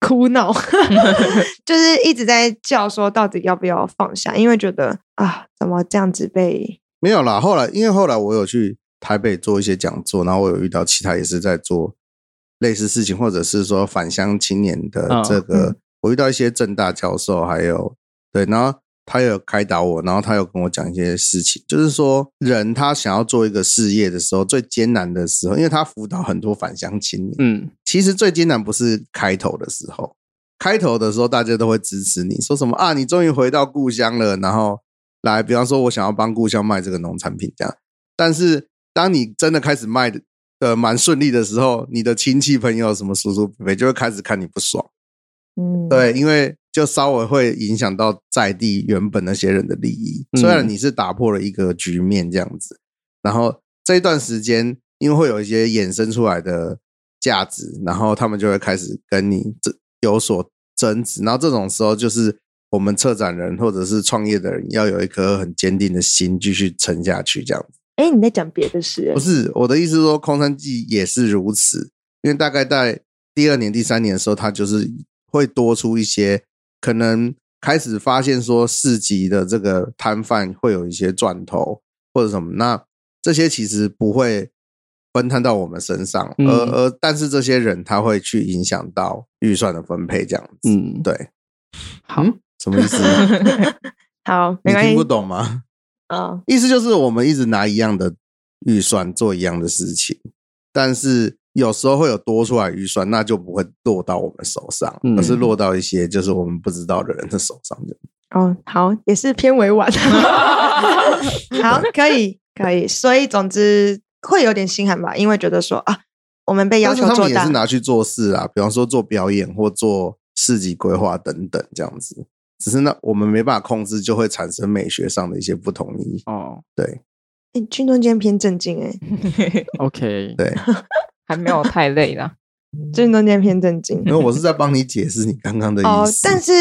[0.05, 0.51] 哭闹，
[1.63, 4.35] 就是一直在叫说，到底要不要放下？
[4.35, 7.39] 因为觉得啊，怎么这样子被没有啦。
[7.39, 11.95] 后来，因为后来我有去台北做一些讲座，然后我有遇到其他也是在做
[12.59, 17.95] 类似事情，或者是说返乡青年的这个，哦嗯、我遇到一些正大教授，还有
[18.31, 18.82] 对，然后。
[19.05, 30.15] 他有开导我，然后他有跟我讲一些事情，就是说人他想要做一个事业的时候，最艰难的时候，因为他辅导很多返乡青年，嗯，其实最艰难不是开头的时候，
[30.57, 34.79] 开头的时候大家都会支持你，说什么啊，你终于回到故乡了，然后
[35.21, 37.75] 来，比方说我想要帮故乡卖这个农产品这样，
[38.15, 40.11] 但是当你真的开始卖
[40.59, 44.85] 的蛮顺利的时候，你的亲戚朋友什么叔叔伯伯就会开始看你不爽，
[45.55, 50.25] 嗯，对，因为就稍微会影响到在地原本那些人的利益。
[50.37, 52.79] 虽然你是打破了一个局面这样子，
[53.21, 56.79] 然后这一段时间，因为会有一些衍生出来的
[57.19, 61.21] 价值，然后他们就会开始跟你这有所争执。
[61.23, 62.39] 然后这种时候，就是
[62.71, 67.79] 我们策展人或者是创业的人要有一颗很坚定的心，继续撑下去这样子。
[67.97, 69.11] 哎，你在讲别的事？
[69.13, 71.91] 不是，我的意思是说，空山记也是如此。
[72.23, 73.01] 因为大概在
[73.35, 74.89] 第二年、第三年的时候，它就是
[75.33, 76.43] 会多出一些，
[76.79, 81.81] 可能开始发现说市集的这个摊贩会有一些赚头
[82.13, 82.85] 或者什么，那
[83.19, 84.51] 这些其实不会
[85.11, 90.69] 分摊到我们身上，嗯、而而但是这些人他会去影响到预算的分配，这样子。
[90.69, 91.29] 嗯，对。
[92.05, 92.23] 好，
[92.59, 92.97] 什么意思？
[94.25, 95.63] 好，你听不懂吗？
[96.07, 98.13] 啊， 意思就是我们一直拿一样的
[98.67, 100.19] 预算做一样的事情，
[100.71, 107.95] 但是有时候会有多出来预算，那就不会落到我们手上，嗯、而是落到一些就是我们不知道的人的手上的。
[108.31, 109.89] 哦，好，也是偏委婉。
[111.61, 112.87] 好，可以，可以。
[112.87, 115.99] 所以总之会有点心寒吧，因为觉得说啊，
[116.45, 122.25] 我们被要求做大，他们也是拿去做事啊，比方说做表演或做市集规划等等这样子。
[122.59, 126.63] 只是那我们没办法控制，就会产生美学上的一些不同意哦。
[126.75, 127.01] 对，
[127.51, 128.91] 哎，军中今天偏正经哎。
[129.79, 130.55] OK，对，
[131.25, 132.35] 还没有太累啦。
[132.93, 135.89] 军中今天偏正经，因为我是在帮你解释你刚刚的意思。
[135.89, 136.51] 哦，但是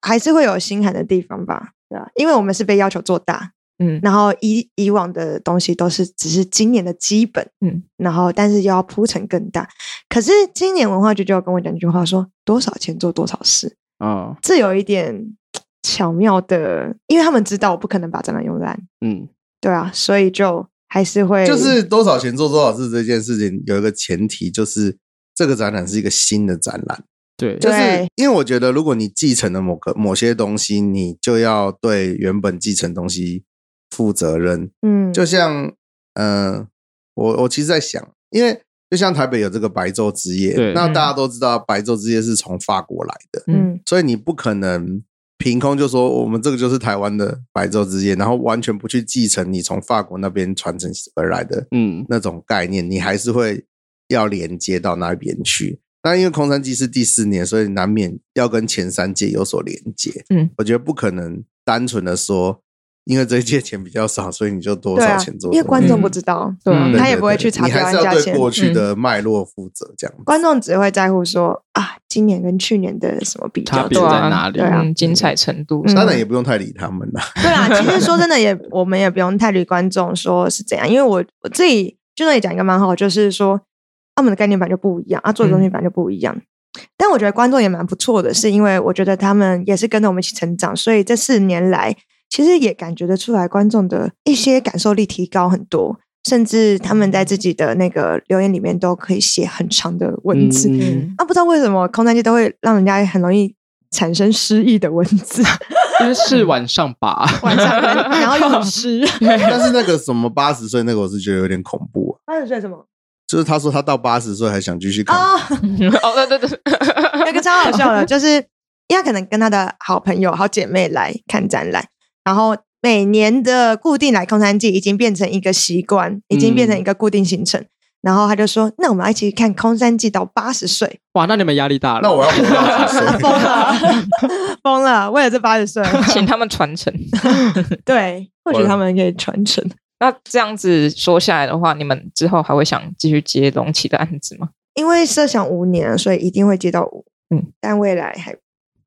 [0.00, 1.70] 还是会有心寒的地方吧？
[1.88, 9.68] 对啊，因为我们是被要求做大，嗯，然后以以往的东西都是只是今年的基本，嗯，然后但是又要铺陈更大。
[10.08, 15.36] 可是今年文化局就要跟我讲一句话说，说多少钱做多少事啊，这有一点。
[15.82, 19.26] 巧妙的，因为他们知道我不可能把展览用烂，嗯，
[19.62, 24.98] 对啊，所以就还是会，就是多少钱做多少事这件事情有一个前提，就是
[25.34, 27.04] 这个展览是一个新的展览，
[27.36, 27.78] 对，就是
[28.16, 33.44] 因为我觉得如果你继承了某个某些东西，你就要对原本继承东西
[33.88, 35.72] 负责任，嗯，就像，
[36.14, 36.66] 嗯、呃，
[37.14, 45.02] 我我其实在想，因为就像台北有这个白昼之夜，那大家都知道白昼之夜是从法国来的，嗯，所以你不可能。
[45.40, 53.64] 凭空就说我们这个就是台湾的白昼之夜，然后完全不去继承你从法国那边传承而来的嗯那种概念，你还是会
[54.08, 55.80] 要连接到那边去。
[56.02, 60.24] 那因为空山祭是第四年，所以难免要跟前三届有所连接。
[60.28, 62.62] 嗯，我觉得不可能单纯的说。
[63.04, 65.52] 因为这一届钱比较少，所以你就多少钱做？
[65.52, 67.80] 因为观众不知道，对，他也不会去查价钱。
[67.80, 70.14] 你还是要对过去的脉络负责，这样。
[70.24, 74.58] 观众只会在乎说啊，今年跟去年的什么比较，差别在哪里？
[74.58, 75.82] 对啊，精彩程度。
[75.94, 77.20] 当然也不用太理他们了。
[77.36, 83.60] 对啊，其实说真的，也我们也不用太理观众说是怎样，因为我我自己就那里讲一个蛮好，就是说
[84.14, 86.38] 他们的概念版就不一样啊，做的东西版就不一样。
[86.96, 91.96] 但我觉得观众也蛮不错的，是因为我觉得他们也是跟着我们一起成长，所以这四年来。
[92.30, 100.68] 其实也感觉得出来，观众的一些感受力提高很多，甚至他们在自己的那个留言里面都可以写很长的文字。
[100.70, 103.54] 嗯、啊，不知道为什么空山祭都会让人家很容易
[103.90, 105.42] 产生诗意的文字，
[106.00, 109.04] 因为是晚上吧， 晚上然后又很诗。
[109.20, 112.16] 但是那个什么八十岁那个，我是觉得有点恐怖。
[112.24, 112.86] 啊八十岁什么？
[113.26, 115.16] 就是他说他到八十岁还想继续看。
[115.16, 115.36] 哦，
[116.02, 116.60] 哦对对对，
[117.24, 118.34] 那个超好笑的，就是
[118.86, 121.84] 因为他可能跟他的好朋友、好姐妹来看展览。
[122.24, 127.60] 然后每年的固定来空山祭已经变成一个习惯，已经变成一个固定行程。
[127.60, 127.66] 嗯、
[128.02, 132.00] 然后他就说：“那我们要一起看空山祭到八十岁。”哇，那你们压力大了。
[132.02, 132.30] 那我要
[133.18, 133.74] 疯了，
[134.62, 135.10] 疯了！
[135.10, 136.92] 为了这八十岁，请他们传承。
[137.84, 139.62] 对，或许他们可以传承。
[139.98, 144.48] 那这样子说下来的话，你们之后还会想继续接龙崎的案子吗？
[144.74, 147.04] 因为设想五年，所以一定会接到五。
[147.34, 148.34] 嗯，但未来还。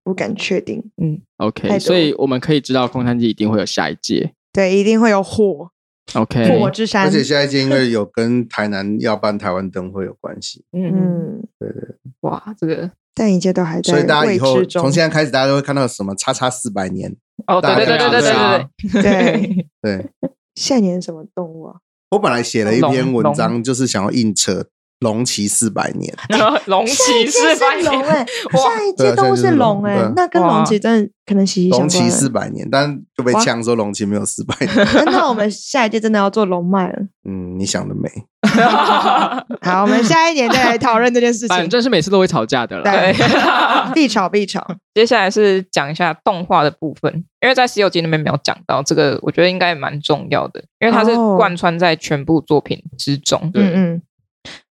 [0.03, 5.69] 不敢确定，嗯，OK，多所以我们可以知道空山祭一定会有下一届，对，一定会有火
[6.13, 17.15] ，OK，火之山，而且下一届因为 有跟台南要办台湾灯会有关系，嗯嗯，对对，哇，这个但一切都还在，所以大家以后从现在开始，大家都会看到什么叉叉四百年，
[17.47, 20.09] 哦，对对对对对对对对，
[20.55, 21.75] 下年什么动物啊？
[22.11, 24.67] 我本来写了一篇文章，就是想要硬扯。
[24.99, 26.13] 龙骑四百年，
[26.67, 31.89] 龙骑四百年，哎，下一届都是龙哎，那跟龙骑真的可能息息相关。
[31.89, 34.71] 龙骑四百年，但就被呛说龙骑没有四百年。
[35.11, 36.99] 那我们下一届真的要做龙脉了。
[37.27, 38.09] 嗯，你想得美。
[39.61, 41.49] 好，我们下一年再来讨论这件事情。
[41.49, 43.13] 反正是每次都会吵架的了，对，
[43.93, 44.65] 必吵必吵。
[44.93, 53.51] 接下来是讲一下动画的部分，因为在《西游记》那边没有讲到这个，我觉得应该也蛮重要的，因为它是贯穿在全部作品之中。
[53.53, 54.01] 嗯嗯。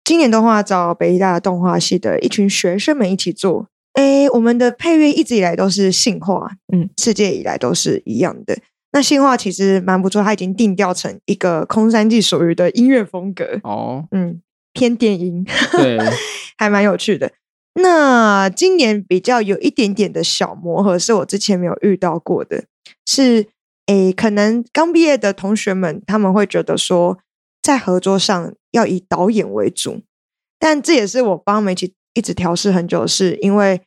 [0.10, 8.58] 今年动画找北艺大动画系的一群学生们一起做，诶，我们的配乐一直以来都是性化，嗯，世界以来都是一样的。
[8.92, 13.60] 那性化其实蛮不错，它已经定调成一个空山祭属于的音乐风格。
[13.62, 14.42] 哦，嗯，
[14.74, 16.00] 偏电音，对，
[16.58, 17.32] 还蛮有趣的。
[17.76, 22.64] 那今年比较有一点点的小磨合，是我之前没有遇到过的，
[23.06, 23.46] 是
[23.86, 27.20] 诶，可能刚毕业的同学们他们会觉得说，
[27.70, 30.02] 在合作上要以导演为主，
[30.58, 31.76] 但这也是我帮他们
[32.14, 33.82] 一直调试很久，是因为。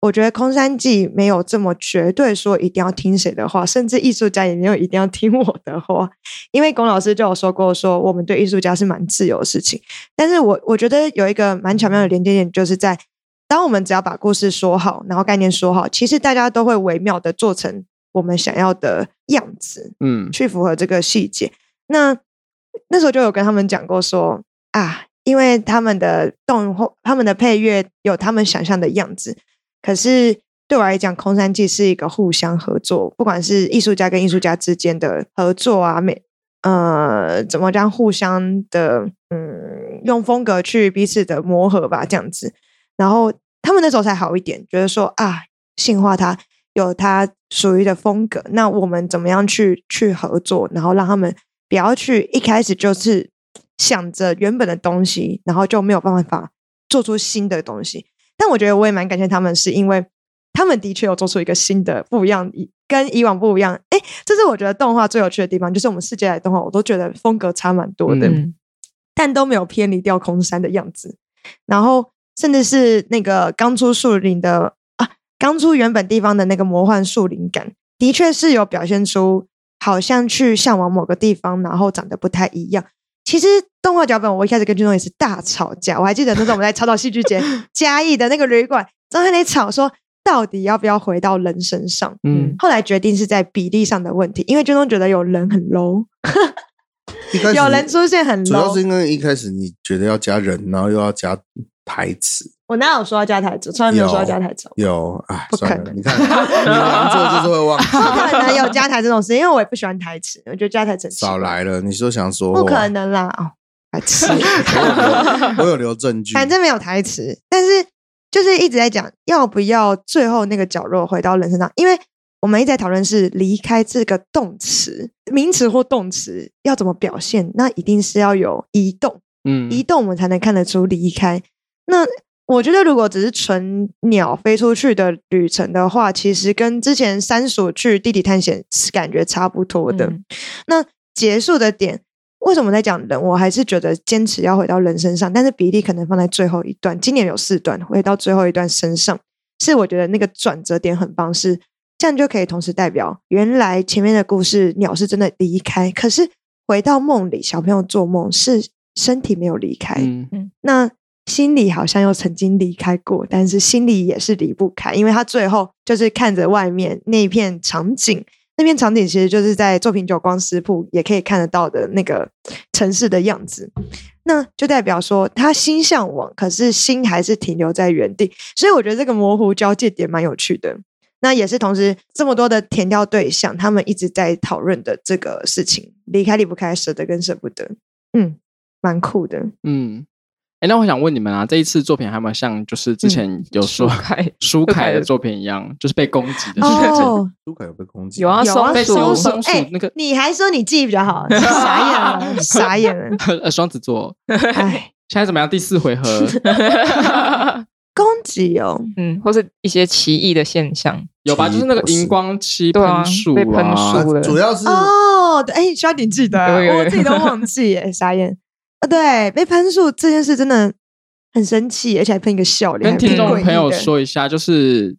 [0.00, 6.08] 我觉得空山记没有这么绝对说一定要听谁的话，甚至艺术家也没有一定要听我的话，
[6.52, 9.80] 因为龚老师就有说过，说我们对艺术家是蛮自由的事情。
[10.14, 12.96] 但是我我觉得有一个蛮巧妙的连接点，就是在
[13.48, 21.52] 当我们只要把故事说好，然后概念说好，其实大家都会微妙的做成我们想要的样子，嗯，去符合这个细节。
[21.88, 22.16] 那
[22.88, 29.36] 那时候就有跟他们讲过说啊，因为他们的动画、他们的配乐有他们想象的样子。
[29.82, 36.22] 可是对我来讲，空山祭是一个互相合作，不管是艺术家跟艺术家之间的合作啊，每
[36.62, 42.52] 呃怎么讲，互相的嗯，用风格去彼此的磨合吧，这样子。
[42.96, 45.42] 然后他们那时候才好一点，觉得说啊，
[45.76, 46.36] 性化他
[46.74, 51.34] 有他属于的风格，那我们怎么样去去合作，然后让他们
[51.68, 53.30] 不要去一开始就是
[53.78, 56.50] 想着原本的东西，然后就没有办法
[56.88, 58.06] 做出新的东西。
[58.36, 60.06] 但我觉得我也蛮感谢他们，是因为
[60.52, 62.50] 他们的确有做出一个新的不一样，
[62.86, 63.74] 跟以往不一样。
[63.90, 68.54] 哎，这是我觉得动画最有趣的地方，就是我们世界的动画，我都觉得风格差蛮多的，嗯、
[69.14, 71.18] 但都没有偏离掉空山的样子。
[71.66, 79.46] 然后甚至是那个刚出树林的啊，刚出原本地方的那个魔幻树林感，的确是有表现出
[79.86, 82.84] 好像去向往某个地方，然后长得不太一样。
[83.24, 83.46] 其实
[83.80, 85.96] 动画脚本，我一开始跟军东也是大吵架。
[86.00, 87.40] 我还记得那时候我们在吵到戏剧节
[87.72, 89.92] 嘉义的那个旅馆，正在那吵说
[90.24, 92.16] 到底要不要回到人身上。
[92.24, 96.04] 嗯，后来决定是在比例上的问题，因为军东觉得有人很 low，
[97.54, 101.38] 有人出现很 low，主要是因为一开始你觉得要加人，然后又要加
[101.84, 102.50] 台词。
[102.68, 103.70] 我哪有说要加台词？
[103.70, 104.68] 从来没有说要加台词。
[104.74, 105.96] 有啊，不可能！
[105.96, 107.86] 你看，你们做就是会忘记。
[107.86, 110.42] 不可能有加台这种事，因为我也不喜欢台词。
[110.46, 111.80] 我觉得加台词少来了。
[111.80, 112.52] 你说想说？
[112.52, 113.32] 不可能啦！
[113.38, 113.52] 哦，
[113.92, 114.26] 台词，
[115.58, 116.34] 我有留证据。
[116.34, 117.86] 反正没有台词，但是
[118.32, 121.96] 就是一直在讲要不要最后那个角落回到人身上，因为
[122.40, 131.40] 我们一直在讨论是离开这个动词、名词或动词要怎么表现，那一定是要有移动，嗯，移动我们才能看得出离开。
[131.86, 132.04] 那
[132.46, 140.06] 我觉得，如果只是纯鸟飞出去的旅程的话，其实跟之前三所去地底探险是感觉差不多的。
[140.06, 140.24] 嗯、
[140.68, 142.02] 那结束的点，
[142.38, 143.20] 为什么在讲人？
[143.20, 146.98] 我还是觉得坚持要回到人身上，但是比例可能放在最后一段。
[147.00, 149.18] 今年有四段，回到最后一段身上，
[149.58, 151.58] 是我觉得那个转折点很棒，是
[151.98, 156.30] 这样就可以同时代表原来前面的故事鸟是真的离开，可是
[156.68, 159.96] 回到梦里，小朋友做梦是身体没有离开。
[160.00, 160.92] 嗯，那。
[161.26, 168.24] 心里好像又曾经离开过，但是心里也是离不开，因为他最后就是看着外面那一片场景，
[168.56, 172.30] 那片场景其实就是在作品酒光食铺也可以看得到的那个
[172.72, 173.70] 城市的样子，
[174.22, 180.78] 那就代表说他心向往，可是心还是停留在原地，所以我觉得这个模糊交界点蛮有趣的。
[181.20, 187.68] 那也是同时这么多的填掉对象，他们一直在讨论的这个事情，离开离不开，舍得跟舍不得，
[188.12, 188.36] 嗯，
[188.80, 190.06] 蛮酷的，嗯。
[190.60, 193.90] 哎，那我想问你们啊，这一次作品还有没有像就是之前有说
[194.40, 196.66] 舒凯的作品一样，就是被攻击的？
[196.66, 198.22] 哦， 舒凯有被攻击？
[198.22, 198.42] 有啊，
[198.72, 203.16] 被松鼠哎，那个你还说你记忆比较好， 傻眼了，傻眼了。
[203.44, 205.48] 呃，双子座，哎，现在怎么样？
[205.48, 206.02] 第四回合
[207.94, 211.48] 攻击哦，嗯，或是一些奇异的现象，有吧？
[211.50, 216.38] 就是那个荧光漆喷树被喷树了，主要是哦，哎，需要点记得，
[216.78, 218.38] 我自己都忘记，哎，傻眼。
[218.86, 220.72] 啊，对，被喷树这件事真的
[221.32, 222.90] 很生气，而且还喷一个笑脸。
[222.90, 224.96] 跟听众朋友说一下，就是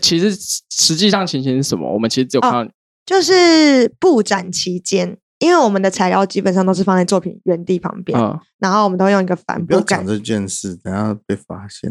[0.00, 0.34] 其实
[0.70, 1.92] 实际上情形是什么？
[1.92, 2.68] 我们其实只有看到，哦，
[3.04, 9.66] 就是布展期间，因为我们的材料基本上都是放在作品原地旁边，嗯，然后我们都用一个帆布盖。
[9.66, 11.90] 不要讲这件事，等下被发现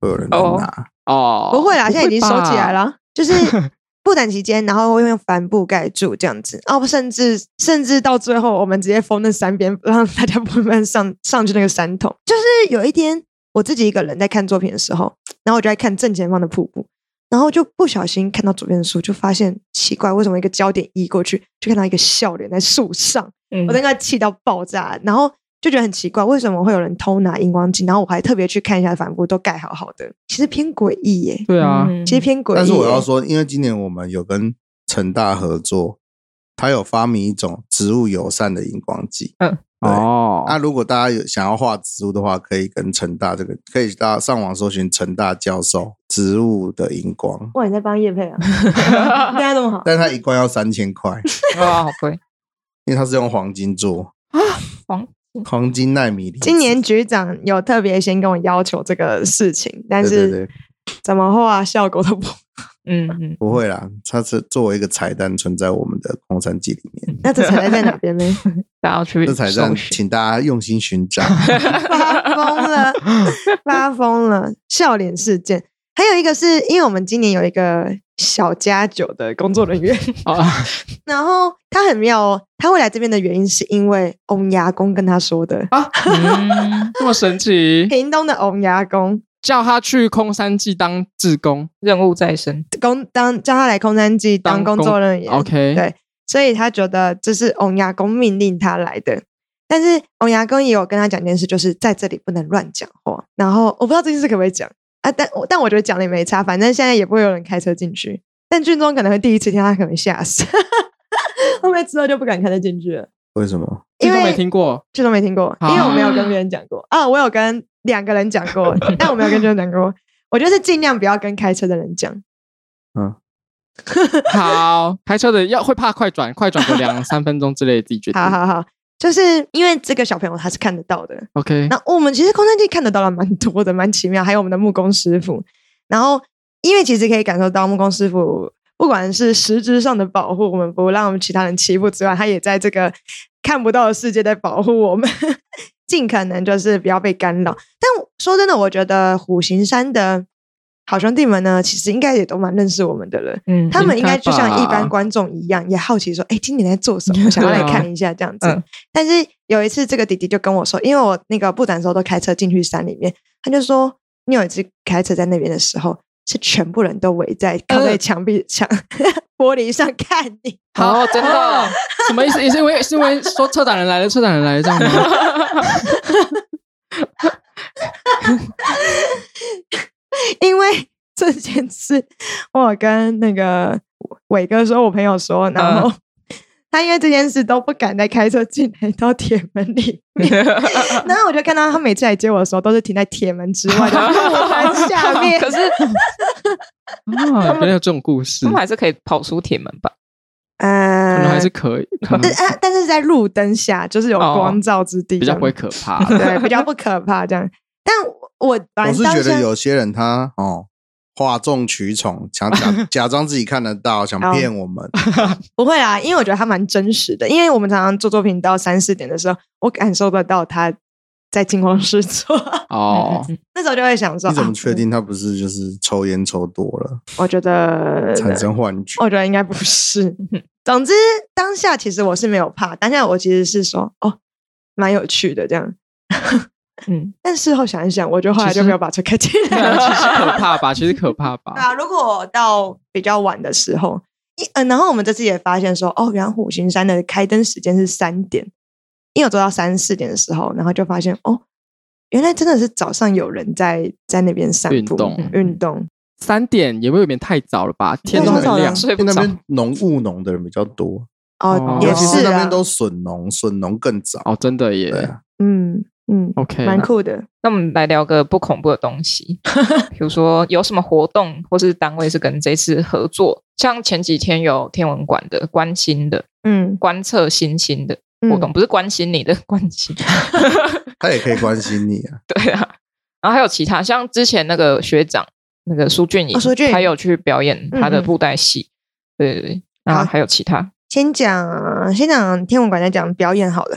[0.00, 1.50] 会有人来拿哦。
[1.52, 3.32] 不会啦，现在已经收起来了，就是。
[4.04, 12.14] 布展期间，然后会用帆布盖住这样子，哦，甚至甚至到最后，我们直接封那山边， 让大家不能上上去那个山头。
[12.26, 13.22] 就是有一天，
[13.54, 16.86] 我自己一个人在看作品的时候，然后我就在看正前方的瀑布，
[17.30, 25.32] 然后就不小心看到左边的树，就发现奇怪，为什么一个焦点移过去，就看到一个笑脸在树上，嗯、我在那气到爆炸，然后
[25.64, 27.86] 就觉得很奇怪，为什么会有人偷拿荧光剂？
[27.86, 31.42] 然后我还特别去看一下，帆布都盖好好的，其实偏诡异耶。
[31.48, 32.56] 对啊，其实偏诡异。
[32.56, 34.54] 但是我要说，因为今年我们有跟
[34.86, 35.98] 成大合作，
[36.54, 39.34] 他有发明一种植物友善的荧光剂。
[39.38, 39.56] 嗯。
[39.80, 47.50] 哦，那如果大家有想要画植物的话，可以跟成大这个，可以大家上网搜寻成大教授植物的荧光。
[47.54, 48.36] 哇，你在帮叶配啊？
[49.32, 49.80] 大家这么好？
[49.86, 51.10] 但是它一罐要三千块，
[51.58, 52.18] 哇，好贵！
[52.84, 54.40] 因为他是用黄金做啊，
[54.86, 55.06] 黄
[55.44, 56.30] 黄金奈米。
[56.40, 60.48] 今年局长有特别先跟我要求这个事情，但是
[61.02, 62.28] 怎么画效果都不。
[62.86, 67.16] 嗯嗯，不会啦，它是作为一个彩蛋存在我们的空山记里面。
[67.24, 68.24] 那这彩蛋在哪边呢？
[68.82, 71.22] 大家要去这彩蛋，请大家用心寻找。
[71.22, 72.92] 发疯了，
[73.64, 74.52] 发疯了！
[74.68, 75.64] 笑脸事件，
[75.94, 80.64] 还有一个是因为我们今年有一个小家酒的工作人员 啊，
[81.04, 89.22] 然后他很妙哦，他会来这边的原因是因为翁牙公跟他说的啊，嗯、这么神奇， 屏东的翁牙公。
[89.42, 92.64] 叫他去空山祭当志工，任务在身。
[92.80, 95.30] 工当叫他来空山祭当工作人员。
[95.30, 95.94] OK，对，
[96.26, 99.22] 所以他觉得这是翁牙公命令他来的。
[99.68, 103.22] 但是翁牙公也有跟他讲件事，就是在这里不能乱讲话。
[103.36, 104.66] 然后我不知道这件事可不可以讲
[105.04, 105.12] 啊？
[105.12, 108.22] 但但我觉得讲的也没差，反正现在也不会有人开车进去。
[108.48, 110.44] 但俊忠可能会第一次听，他可能吓死，
[111.62, 113.08] 后面之后就不敢开车进去了。
[113.34, 113.82] 为什么？
[113.98, 117.64] 因为没听过，俊忠没听过，因为我没有跟别人讲过啊，我有跟。
[117.84, 119.92] 两个人讲过， 但我没有跟别人讲过。
[120.30, 122.10] 我觉得是尽量不要跟开车的人讲。
[122.98, 123.14] 嗯，
[124.32, 128.18] 好，开车的要会怕快转，快转个两三分钟之类的，自己决定。
[128.18, 128.64] 好好好，
[129.04, 131.14] 就是因为这个小朋友他是看得到的。
[131.34, 134.24] OK，那我们其实空山地看得到了蛮多的，蛮奇妙。
[134.24, 135.44] 还有我们的木工师傅，
[135.88, 136.18] 然后
[136.62, 142.90] 因为其实可以感受到木工师傅不管是实质上的保护，我们不让我们其他人欺负之外，他也在这个
[143.42, 145.06] 看不到的世界在保护我们。
[145.86, 150.24] 尽可能就是不要被干扰，但说真的，我觉得虎形山的
[150.86, 153.34] 好兄弟们呢，其实应该也都蛮认识我们的了。
[153.46, 157.28] 嗯，他们应该就像一般观众一样，也好奇说：“哎，今年在做什么？
[157.30, 158.46] 想要来看一下这样子。
[158.48, 158.62] 嗯”
[158.92, 163.12] 但是有一次，这个弟弟就跟我说，因为我那个布展的时候都开车进去山里面，
[163.42, 163.94] 他就说
[164.26, 168.68] ：“你有一次开车在那边的时候，是全部人都围在靠在墙壁墙。
[168.70, 171.68] 嗯 ”玻璃上看你，好，真的？
[172.06, 172.40] 什么意思？
[172.40, 174.88] 也是因为是因为说策展人来了，策展人来了这样吗？
[180.40, 182.04] 因为 这件事，
[182.52, 183.80] 我跟那个
[184.28, 185.92] 伟哥说，我朋友说，然后
[186.70, 190.28] 他因为这件事都不敢再开车进来到铁门里面，
[191.06, 195.40] 然后我就看到他每次来接我的时候，都是停在铁门之外的路牌 下面。
[195.40, 195.58] 可是。
[197.16, 199.92] 啊，原来有这种故事，他们还是可以跑出铁门吧？
[200.58, 207.48] 呃，可能还是可以，但但是在路灯下，就是有光照之地，比较不会可怕，对，比较不可怕这样。
[207.82, 207.94] 但
[208.38, 210.66] 我我是觉得有些人他哦，
[211.14, 214.88] 哗众取宠，想假 假装自己看得到，想骗我们。
[215.54, 220.72] 不会啊，因为我觉得他蛮真实的，因为我们常常做作品到三四点的时候，我感受得到他。
[221.30, 222.36] 在惊慌失措
[222.70, 223.20] 哦，
[223.56, 227.00] 那时候就会想说，你怎么确定他不是就是抽烟抽多了？
[227.18, 230.14] 我觉得产生幻觉，我觉得应该不是。
[230.62, 230.92] 总之
[231.34, 234.20] 当下其实我是没有怕，当下我其实是说哦，
[234.76, 235.74] 蛮有趣的这样。
[236.88, 239.76] 嗯，但事后想一想，我觉得后来就没有把车开进来。
[239.78, 240.74] 其实可怕吧？
[240.74, 241.52] 其实可怕吧？
[241.54, 244.00] 啊，如果到比较晚的时候，
[244.36, 248.50] 一嗯，然后我们这次也发现说，哦，原来虎形山的开灯时间是三点。
[249.14, 251.42] 因为我做到三四点的时候，然后就发现哦，
[252.10, 255.86] 原来真的是早上有人在在那边散步运动运动。
[256.18, 257.94] 三点也会有点太早了吧？
[258.02, 261.06] 天都很亮，所以那边农务农的人比较多
[261.38, 265.16] 哦，也是那边都笋农，笋农更早哦，真的耶。
[265.38, 267.22] 嗯嗯，OK，蛮酷的。
[267.42, 269.38] 那我们来聊个不恐怖的东西，
[269.90, 273.42] 比如说有什么活动或是单位是跟这次合作？
[273.56, 277.98] 像前几天有天文馆的关心的，嗯，观测星星的。
[278.30, 279.94] 活动不是关心你的关心，
[280.98, 282.18] 他也可以关心你啊。
[282.26, 282.76] 对啊，
[283.20, 285.26] 然后还有其他，像之前那个学长
[285.64, 286.38] 那个苏俊颖，
[286.72, 288.70] 还有去表演他的布袋戏。
[289.18, 290.70] 对对对，然后还有其他。
[290.88, 293.76] 先讲先讲天文馆，再讲表演好了。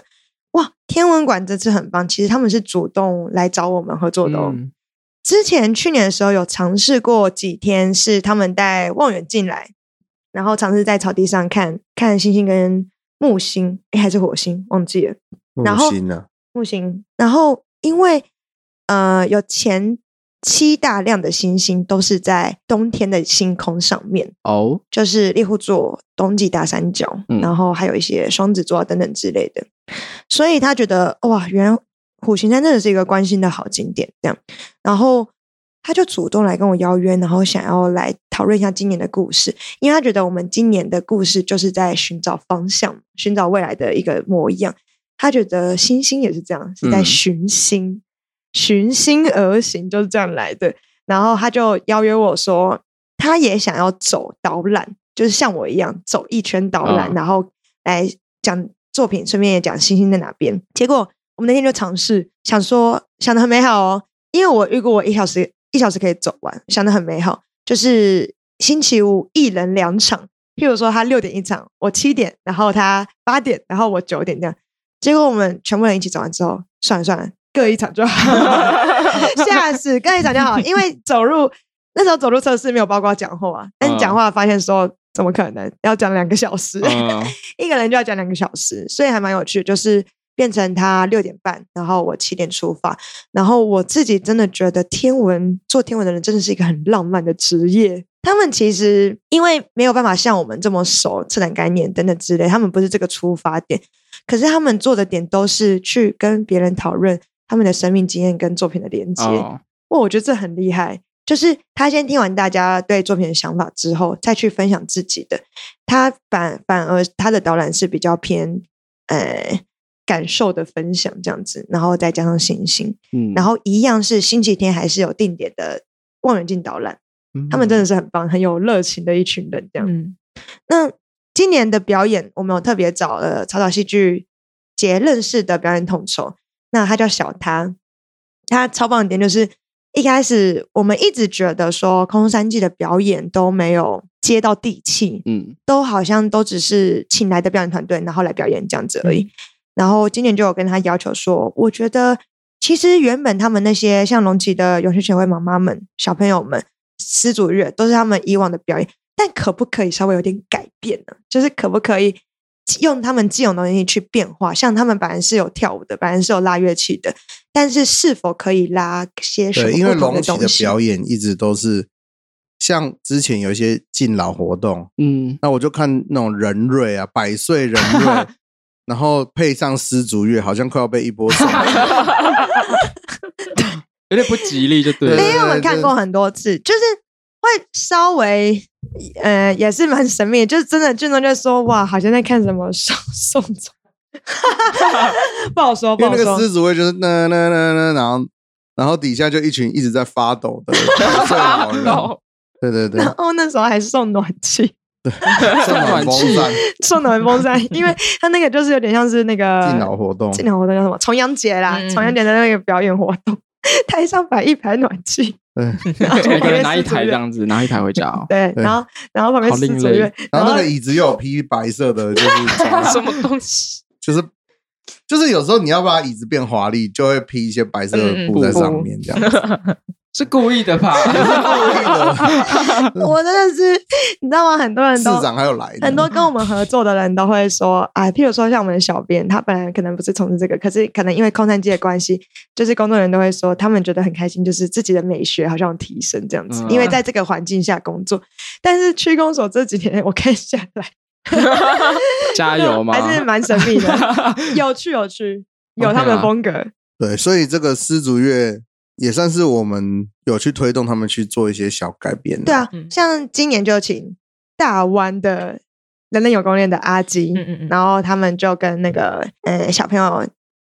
[0.58, 4.54] 哇，天文馆这次很棒，其实他们是主动来找我们合作的哦。
[5.24, 9.72] 之前去年的时候有尝试过几天，是他们带望远镜来，
[10.32, 12.92] 然后尝试在草地上看看星星跟。
[13.20, 15.16] 木星，哎，还是火星，忘记了。
[15.66, 16.26] 然后木星呢？
[16.54, 17.04] 木星。
[17.18, 18.24] 然后，因为
[18.86, 19.98] 呃，有前
[20.44, 29.66] 七大量的星星都是在冬天的星空上面哦，就是猎户座、冬季大三角，嗯、然后还有一些双子座等等之类的。
[30.30, 31.80] 所以他觉得哇，原来
[32.20, 34.38] 虎形山真的是一个关心的好景点，这样，
[34.84, 35.30] 然后
[35.84, 44.76] 他就主动来跟我邀约，然后想要来讨论一下今年的故事，因为他觉得我们今年的故事就是在寻找方向，寻找未来的一个模样。
[45.20, 48.04] 他觉得星星也是这样，是在寻星，
[48.54, 50.76] 寻、嗯、星而行，就是这样来的。
[51.08, 52.82] 然后他就邀约我说，
[53.18, 57.50] 他也想要走导览，就是像我一样走一圈导览，哦、然后
[57.84, 58.08] 来
[58.44, 60.60] 讲作品，顺便也讲星星在哪边。
[60.74, 67.44] 结果我们那天就尝试，想说想得很美好哦，因为我预估我一小时一小时可以走完，想得很美好。
[67.64, 74.56] 就是星期五一人两场，譬如说他六点一场，我七点，然后他八点，然后我九点这样。
[75.00, 78.32] 结果我们全部人一起走完之后，算了算了，各一场就好。
[79.46, 81.52] 吓死各一场就好，因为走路
[81.94, 87.26] 那时候走路测试没有包括讲话，但讲话发现说怎么可能要讲两个小时，嗯、
[87.58, 89.64] 一个人就要讲两个小时，所以还蛮有趣。
[89.64, 90.06] 就是
[90.36, 92.96] 变成他六点半，然后我七点出发，
[93.32, 98.06] 然后我自己真的觉得天文做天文的人真的是一个很浪漫的职业。
[98.22, 103.82] 他们其实因为没有办法像我们这么熟策展概念等等之类，他们不是这个出发点。
[104.28, 109.24] 可是他们做的点都是去跟别人讨论他们的生命经验跟作品的连接。
[109.24, 109.60] 哦，
[109.90, 111.02] 我觉得这很厉害。
[111.28, 115.42] 就是他先听完大家对作品的想法之后，再去分享自己的。
[115.86, 118.64] 他反反而他的导览是比较偏
[119.06, 119.62] 呃
[120.08, 122.98] 感受的分享这样子，然后再加上星星。
[123.12, 125.84] 嗯，然后一样是星期天还是有定点的
[126.22, 126.98] 望远镜导览。
[127.36, 129.88] 嗯，他们真的是很棒，很有热情的一群人这样。
[129.88, 130.18] 嗯，
[130.70, 130.92] 那。
[131.34, 134.26] 今年的表演，我们有特别找了草草戏剧
[134.76, 136.34] 节认识的表演统筹，
[136.72, 137.76] 那他叫小他，
[138.48, 139.48] 他超棒的点就是
[139.98, 149.22] 一开始我们一直觉得说空山祭的表演都没有接到地气，嗯，都好像都只是请来的表演团队然后来表演这样子而已。
[149.22, 149.30] 嗯、
[149.74, 152.20] 然后今年就有跟他要求说，我觉得
[152.60, 156.64] 其实原本他们那些像龙崎的永续协会妈妈们、小朋友们、
[157.00, 158.88] 失主乐都是他们以往的表演。
[159.16, 161.16] 但可不可以稍微有点改变呢？
[161.28, 162.14] 就是可不可以
[162.82, 164.54] 用他们既有的东西去变化？
[164.54, 167.16] 像他们本来是有跳舞的，本来是有拉乐器的，
[167.60, 169.72] 但是是否可以拉些什么？
[169.72, 171.88] 对，因为龙崎的表演一直都是
[172.60, 178.28] 像之前有一些敬老活动，嗯，那我就看那种人瑞啊，百岁人瑞，
[178.86, 181.50] 然后配上丝竹乐，好像快要被一波送，
[184.10, 185.16] 有点不吉利，就对了。
[185.16, 186.80] 因为我们看过很多次，就是
[187.42, 188.64] 会稍微。
[189.22, 193.74] 呃，也是蛮神秘的，就是真的，俊东就说哇，好像在看什么宋宋总，
[195.54, 196.18] 不好说，不好说。
[196.18, 198.26] 因为那个狮子会就是那那那那，然后
[198.76, 200.74] 然后底下就一群一直在发抖的
[201.26, 202.20] 发抖，
[202.62, 203.00] 对对对。
[203.04, 205.12] 然 后那时候还送暖气，对，
[205.66, 206.52] 送暖风扇，
[206.84, 210.98] 送暖风扇，因为他那个就是有点像是那个敬老活动，敬老活动叫什么？
[210.98, 213.38] 重阳节啦，重阳节的那个表演活动，
[213.88, 215.36] 台上摆一排暖气。
[215.58, 215.66] 对，
[216.30, 218.24] 每个人拿一台这样子，拿一台回家哦。
[218.30, 222.30] 对，然后然后旁边是紫月，然后那个椅子又有披白色的，就是
[222.94, 223.82] 什么东西？
[224.08, 224.24] 就是
[225.06, 229.38] 就是有时候你要把椅子变华丽，就会披一些白色的布在上面，这样子。
[230.16, 230.96] 是故意的吧？
[230.96, 231.20] 是故
[231.70, 231.84] 意
[232.96, 233.06] 的。
[233.06, 233.74] 我真的是，
[234.22, 234.58] 你知道吗？
[234.58, 242.20] 很多人都市长还有来，很多跟我们合作的人都会说，啊，譬如说像我们的小编，他本来可能不是从事这个，可是可能因为空山祭的关系，
[242.56, 248.20] 就是工作人员都会说，他们觉得很开心，就是自己的美学好像有提升这样子，嗯、因为在这个环境下工作。
[248.64, 250.88] 但是区公所这几天我看下来，
[252.36, 252.94] 加油吗？
[252.94, 256.52] 还是蛮神秘的，有 趣有趣，有他们的风格。
[256.98, 258.62] 对，所以这个丝竹乐。
[259.00, 262.44] 也算是我们有去推动他们去做一些小改变。
[262.44, 264.18] 对啊，像今年就请
[264.58, 265.60] 大湾的
[266.10, 270.28] 人人有功练的阿基，嗯嗯嗯，然后他们就跟那个呃小朋友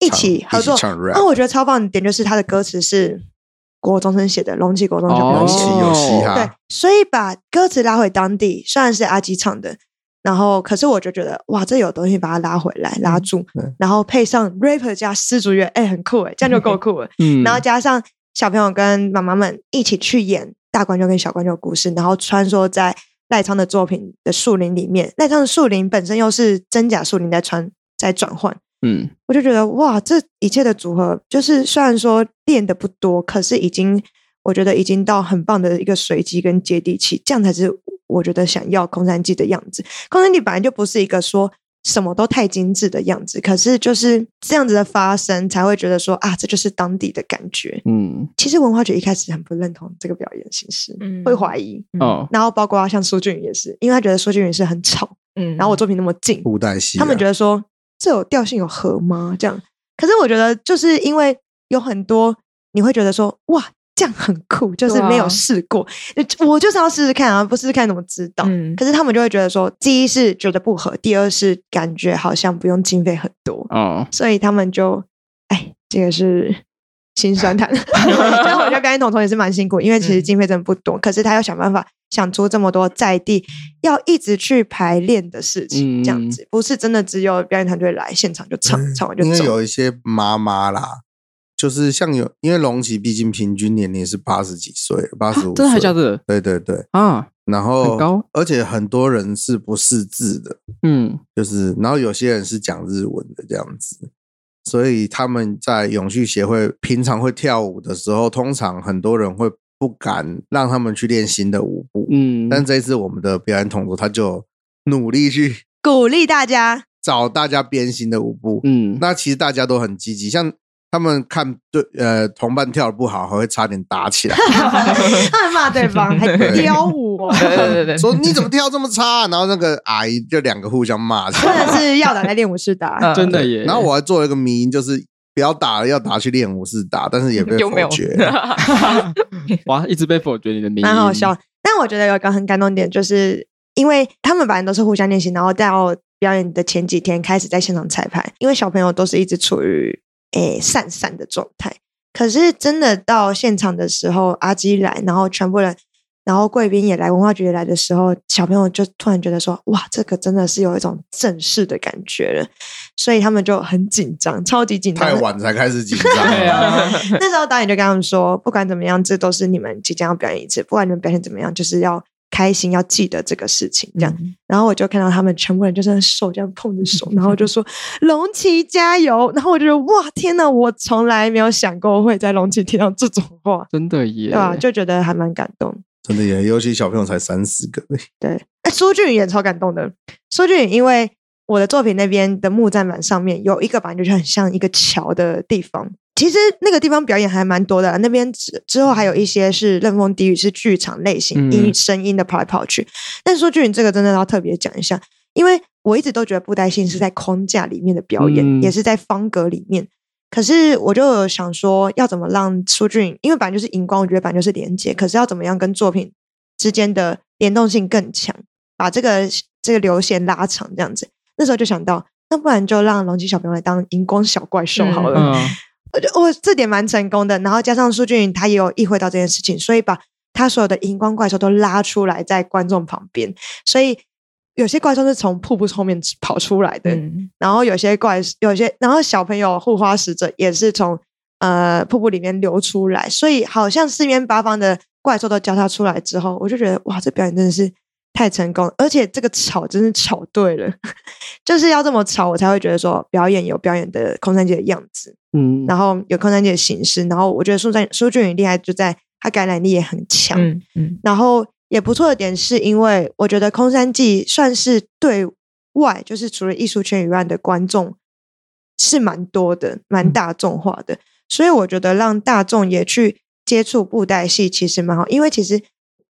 [0.01, 0.77] 一起合作。
[1.15, 3.23] 那我觉得超棒的点就是他的歌词是
[3.79, 6.35] 国中生写的，龙崎国中就没有写，有嘻哈。
[6.35, 9.77] 对，所以把歌词拉回当地，虽然是阿基唱的。
[10.23, 17.09] 然后，可是我就觉得，哇，这有东西把它拉回来，拉住，嗯、然后配上 rapper 加丝竹乐，哎，很酷哎，这样就够 酷了。
[17.19, 18.03] 嗯，然后加上
[18.35, 22.95] 小朋友跟妈妈们一起去演大观众跟小观众的故事，然后穿梭在
[23.29, 28.55] 赖昌的作品的树林里面，赖昌的树林本身又是真假树林在穿在转换。
[28.83, 34.03] 嗯，我就觉得哇，这一切的组合，就是虽然说练的不多，可是已经
[34.43, 37.79] 我觉得已经到很棒的一个随机跟接地气，这样才是。
[38.09, 41.53] 我觉得想要空山祭的样子，空山祭本来就不是一个说
[41.85, 47.81] 什么都太精致的样子，可是就是这样子的发生，才会觉得说啊，这就是当地的感觉。
[47.85, 51.79] 嗯，其实文化局一开始很不认同这个表演形式，嗯，会怀疑。
[52.01, 57.65] 哦、嗯，然后包括像苏俊宇也是，因为他觉得苏俊宇是很吵，嗯，然后我作品那么近，古代戏，他们觉得说
[57.99, 59.37] 这有调性有合吗？
[59.39, 59.63] 这样，
[59.97, 61.39] 可是我觉得就是因为
[61.69, 62.37] 有很多
[62.73, 63.71] 你会觉得说哇。
[63.99, 68.45] 这样很酷，就是没有试过，啊、我就是要试试看啊，不试试看怎么知道？
[68.47, 75.03] 嗯、可是他们就会觉得说，第一是觉得不合，第二是感觉好像不用经费很多，哦，所以他们就，
[75.49, 76.55] 哎，这个是
[77.17, 77.69] 心酸谈。
[77.75, 83.45] 所以我觉得表演统筹也是蛮辛苦，因为其实经费真的不多，嗯、可是他要想办法想出这么多在地
[83.81, 89.31] 要一直去排练的事情，这样子、嗯、不是真的只有表演团队来现场就唱，嗯、唱完就走。
[89.31, 91.01] 因为有一些妈妈啦。
[91.59, 96.17] 就是像有，因为龙骑毕竟平均年龄是八十几岁，八十五岁，真的还假的？
[96.25, 104.09] 对对对啊，然后很高，而且很多人是不识字的，嗯，就是然后有些人是讲日文的这样子，
[104.71, 109.51] 所以他们在永续协会平常会跳舞的时候，通常很多人会
[109.81, 114.47] 不敢让他们去练新的舞步，嗯，但这一次我们的表演统筹他就
[114.85, 120.53] 努力去鼓励大家，找大家编新的舞步，嗯，那其实大家都很积极，像。
[120.91, 129.29] 他们看对呃同伴跳的不好，还会差点打起来， 还骂对方，还刁我， 对对对对，说你怎么跳这么差？
[129.29, 133.65] 然后那个阿姨就两个互相骂，真的是要打在练舞室打， 真的耶。
[133.65, 138.17] 然后我还做了一个迷因，就是不要打了，要打去练武室打，但是也被否决。
[139.67, 141.37] 哇，一直被否决你的迷因，蛮好笑。
[141.63, 150.01] 但我觉得有一个很感动点，就是因为他们反正都是互相练习，然后到表演的前几天开始在现场彩排，因为小朋友都是一直处于。
[150.33, 151.77] 诶，散散的状态。
[152.13, 155.77] 可是真的到现场的时候，阿基来，然后全部人，
[156.25, 162.47] 然后贵宾也来，文化局也来的时候，小朋友就突然觉得说：“哇，这个真的是有一种正式的感觉了。”
[162.97, 165.07] 所以他们就很紧张，超级紧张。
[165.07, 166.25] 太晚才开始紧张。
[166.25, 166.91] 啊。
[167.21, 172.05] 那时候导演就跟他们说：“不管怎么样，这都是你们即将要表演一次，不管你们表现怎么样，就是要。”
[172.39, 177.67] 开心要记得这个事情，这样，嗯、然后我就看到他们全部人就是手这样碰着手， 然后就说
[178.03, 184.55] “龙崎加油”，然后我就觉得哇，天哪，我从来没有想过会在龙崎听到这种话，真的耶，对吧？
[184.55, 187.83] 就觉得还蛮感动，真的耶，尤其小朋友才三四个，
[188.21, 189.91] 对，哎，苏俊宇也超感动的，
[190.31, 191.11] 苏俊宇因为
[191.47, 195.91] 我的作品那边的木栈板上面有一个板，就是很像一个桥的地方。
[196.19, 202.85] 其实那个地方表演还蛮多的，那边之之后还有一些是任风低语，是剧场类型音声音的跑来跑去。
[203.23, 205.01] 但是说句你这个真的要特别讲一下，
[205.35, 209.87] 因为我一直都觉得布袋戏是在框架里面的表演，嗯、也是在方格里面。
[210.29, 216.11] 可是我就想说，要怎么让苏俊，因为本来就是荧光，我觉得本来就是连接，可是要怎么样跟作品
[216.57, 218.35] 之间的联动性更强，
[218.77, 219.29] 把这个
[219.63, 221.09] 这个流线拉长，这样子。
[221.37, 225.21] 那时候就想到，那不然就让龙崎小朋友来当荧光小怪兽好了。
[225.21, 225.47] 嗯嗯
[225.93, 229.99] 我觉得我这点蛮成功的，然后加上苏俊他也有意会到这件事情，所以把
[230.33, 233.35] 他所有的荧光怪兽都拉出来在观众旁边，
[233.65, 233.99] 所以
[234.55, 240.99] 有些怪兽是从瀑布后面跑出来的，嗯、然后有些怪有些，然后小朋友护花使者也是从
[241.39, 247.73] 呃瀑布里面流出来，所以好像四面八方的怪兽都交叉出来之后，我就觉得哇，这表演真的是。
[248.13, 250.73] 太成功，而且这个吵真是吵对了，
[251.45, 265.25] 就是要这么吵，我才会觉得说表演有表演的空山祭的样子，嗯，然后有空山祭的形式，然后我觉得苏俊苏俊宇厉害就在他感染力也很强，嗯嗯，然后也不错的点是因为我觉得空山记算是对
[265.75, 267.95] 外，就是除了艺术圈以外的观众
[268.79, 270.99] 是蛮多的，蛮大众化的，嗯、
[271.29, 275.63] 所以我觉得让大众也去接触布袋戏其实蛮好，因为其实。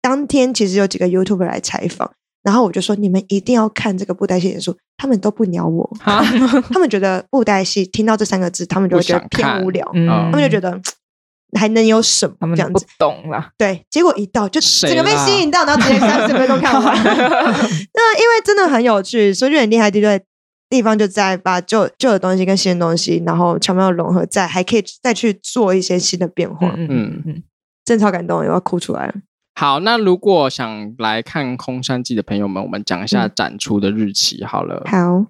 [0.04, 2.12] 当天其实有几个 YouTuber 来采访，
[2.44, 10.78] 然后我就说你们一定要看这个布袋戏演出，他们都不鸟我， 他们觉得布袋戏听到这三个字，他们就会觉得偏无聊，嗯、他们就觉得
[11.58, 12.86] 还能有什么这样子？
[12.86, 13.52] 不懂啦。
[13.58, 16.94] 对，结果一到就整个被吸引到，然后直接三十分钟看完。
[17.94, 20.26] 那因为真的很有趣，所以就很厉害的地
[20.70, 26.74] 地方就在把旧旧的东西跟新的东西，然后巧妙融合在，还可以再去做一些新的变化。
[26.76, 27.44] 嗯嗯嗯，
[27.86, 29.14] 真超感动，我要哭出来了。
[29.56, 34.84] 好，那如果想来看空山记的朋友们，我们讲一下展出的日期好了。
[34.86, 35.28] 好，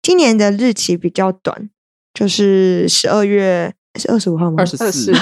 [0.00, 1.68] 今年的日期比较短，
[2.14, 4.56] 就是十二月是二十五号吗？
[4.58, 5.12] 二十四。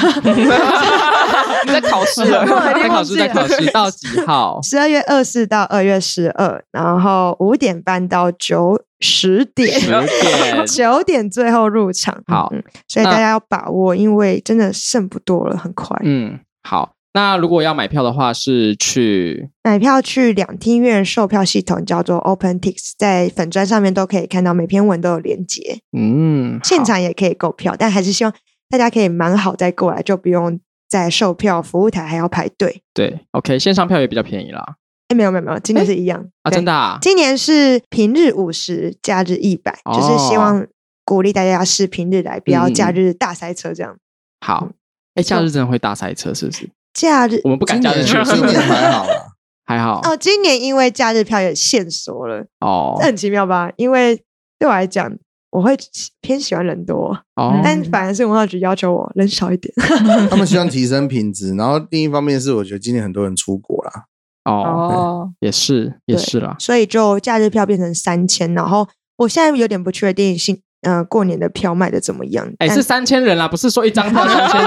[1.67, 4.61] 在考试了， 在考试，在考试到几号？
[4.63, 9.89] 十二月二四到二月十二，然后五点半到九十点，十
[10.21, 12.23] 点九点最后入场。
[12.27, 15.99] 好，嗯，所以大家要把握，因为真的剩不多了，很快。
[16.05, 16.94] 嗯，好。
[17.15, 25.79] 那如果要买票的话，是去买票去两厅院售票系统，叫做 OpenTix，在粉砖上面都可以看到，每篇文都有连接。
[25.97, 28.35] 嗯，现场也可以购票，但还是希望
[28.69, 30.59] 大家可以蛮好再过来，就不用
[30.89, 32.83] 在售票服务台还要排队。
[32.93, 34.75] 对，OK，线上票也比较便宜啦。
[35.07, 40.67] 哎，没有没有没有，今年是一样啊，真的啊，今年是平日五十，假日一百，就是希望
[41.05, 43.97] 鼓励大家是平日来，不要假日大塞车这样。
[44.41, 44.71] 好，
[45.15, 46.69] 哎，假日真的会大塞车是不是？
[46.95, 49.15] 假日我们不敢假日去，今年还好啦，
[49.67, 50.17] 还好哦。
[50.17, 53.71] 今年因为假日票也限缩了哦，这很奇妙吧？
[53.77, 54.23] 因为
[54.59, 55.13] 对我来讲。
[55.51, 55.77] 我会
[56.21, 59.73] 偏喜欢人多，哦、但反而是文化局要求我人少一点。
[60.29, 63.93] 他们希望提升品质，然后另一方面是我觉得今年很多人出国啦。
[64.47, 68.89] 哦，也是也是啦，所以就假日票变成三千，然后
[69.19, 70.37] 我现在有点不确定
[70.85, 70.93] 性。
[70.93, 72.47] 呃，过年的票卖的怎么样？
[72.59, 74.61] 哎，是三千人啦，不是说一张票 三千，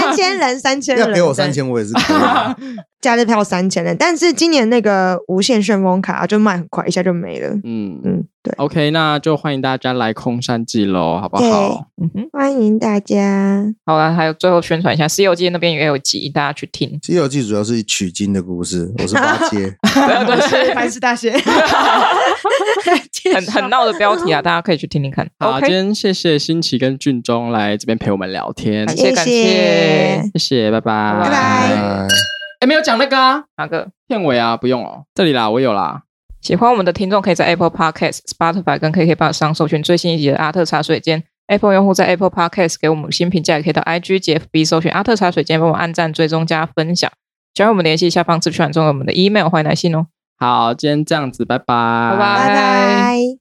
[0.00, 2.76] 三千人，三千人，要给我三千，我也是 可以。
[3.00, 7.50] 假日票三千人，但是今年那个无限顺风卡就卖很快，一下就没了。
[7.62, 8.54] 嗯嗯，对。
[8.58, 11.86] OK，那就欢迎大家来空山记喽，好不好？
[12.00, 13.64] 嗯哼，欢迎大家。
[13.86, 16.90] 好啦，还有最后宣传一下，《西游记》那边也有集，大家去听。
[17.06, 21.34] 《西游记》主要是取经的故事，我是八戒， 我是 白石大仙。
[23.34, 25.26] 很很闹的标题啊，大家可以去听听看。
[25.38, 32.06] 好，今天谢谢新奇跟俊忠来这边陪我们聊天，感谢感谢，谢谢，拜拜拜拜。
[32.60, 34.56] 哎，没有讲那个啊，哪个片尾啊？
[34.58, 36.02] 不用哦，这里啦，我有啦。
[36.44, 41.24] 喜欢我们的听众可以在 Apple Podcast、Spotify 跟 KKBOX 上搜寻最新一集的阿特茶水间。
[41.46, 47.10] Apple 用户在 Apple Podcast 给我们新评价，也可以到 IG、GFB 搜寻阿特茶水间，帮我按赞、追踪、加分享。
[47.54, 50.06] 喜欢我们联系，下方资讯栏中有我们的 email，欢迎来信哦。
[50.38, 53.38] 好，今天这样子，拜拜，拜拜。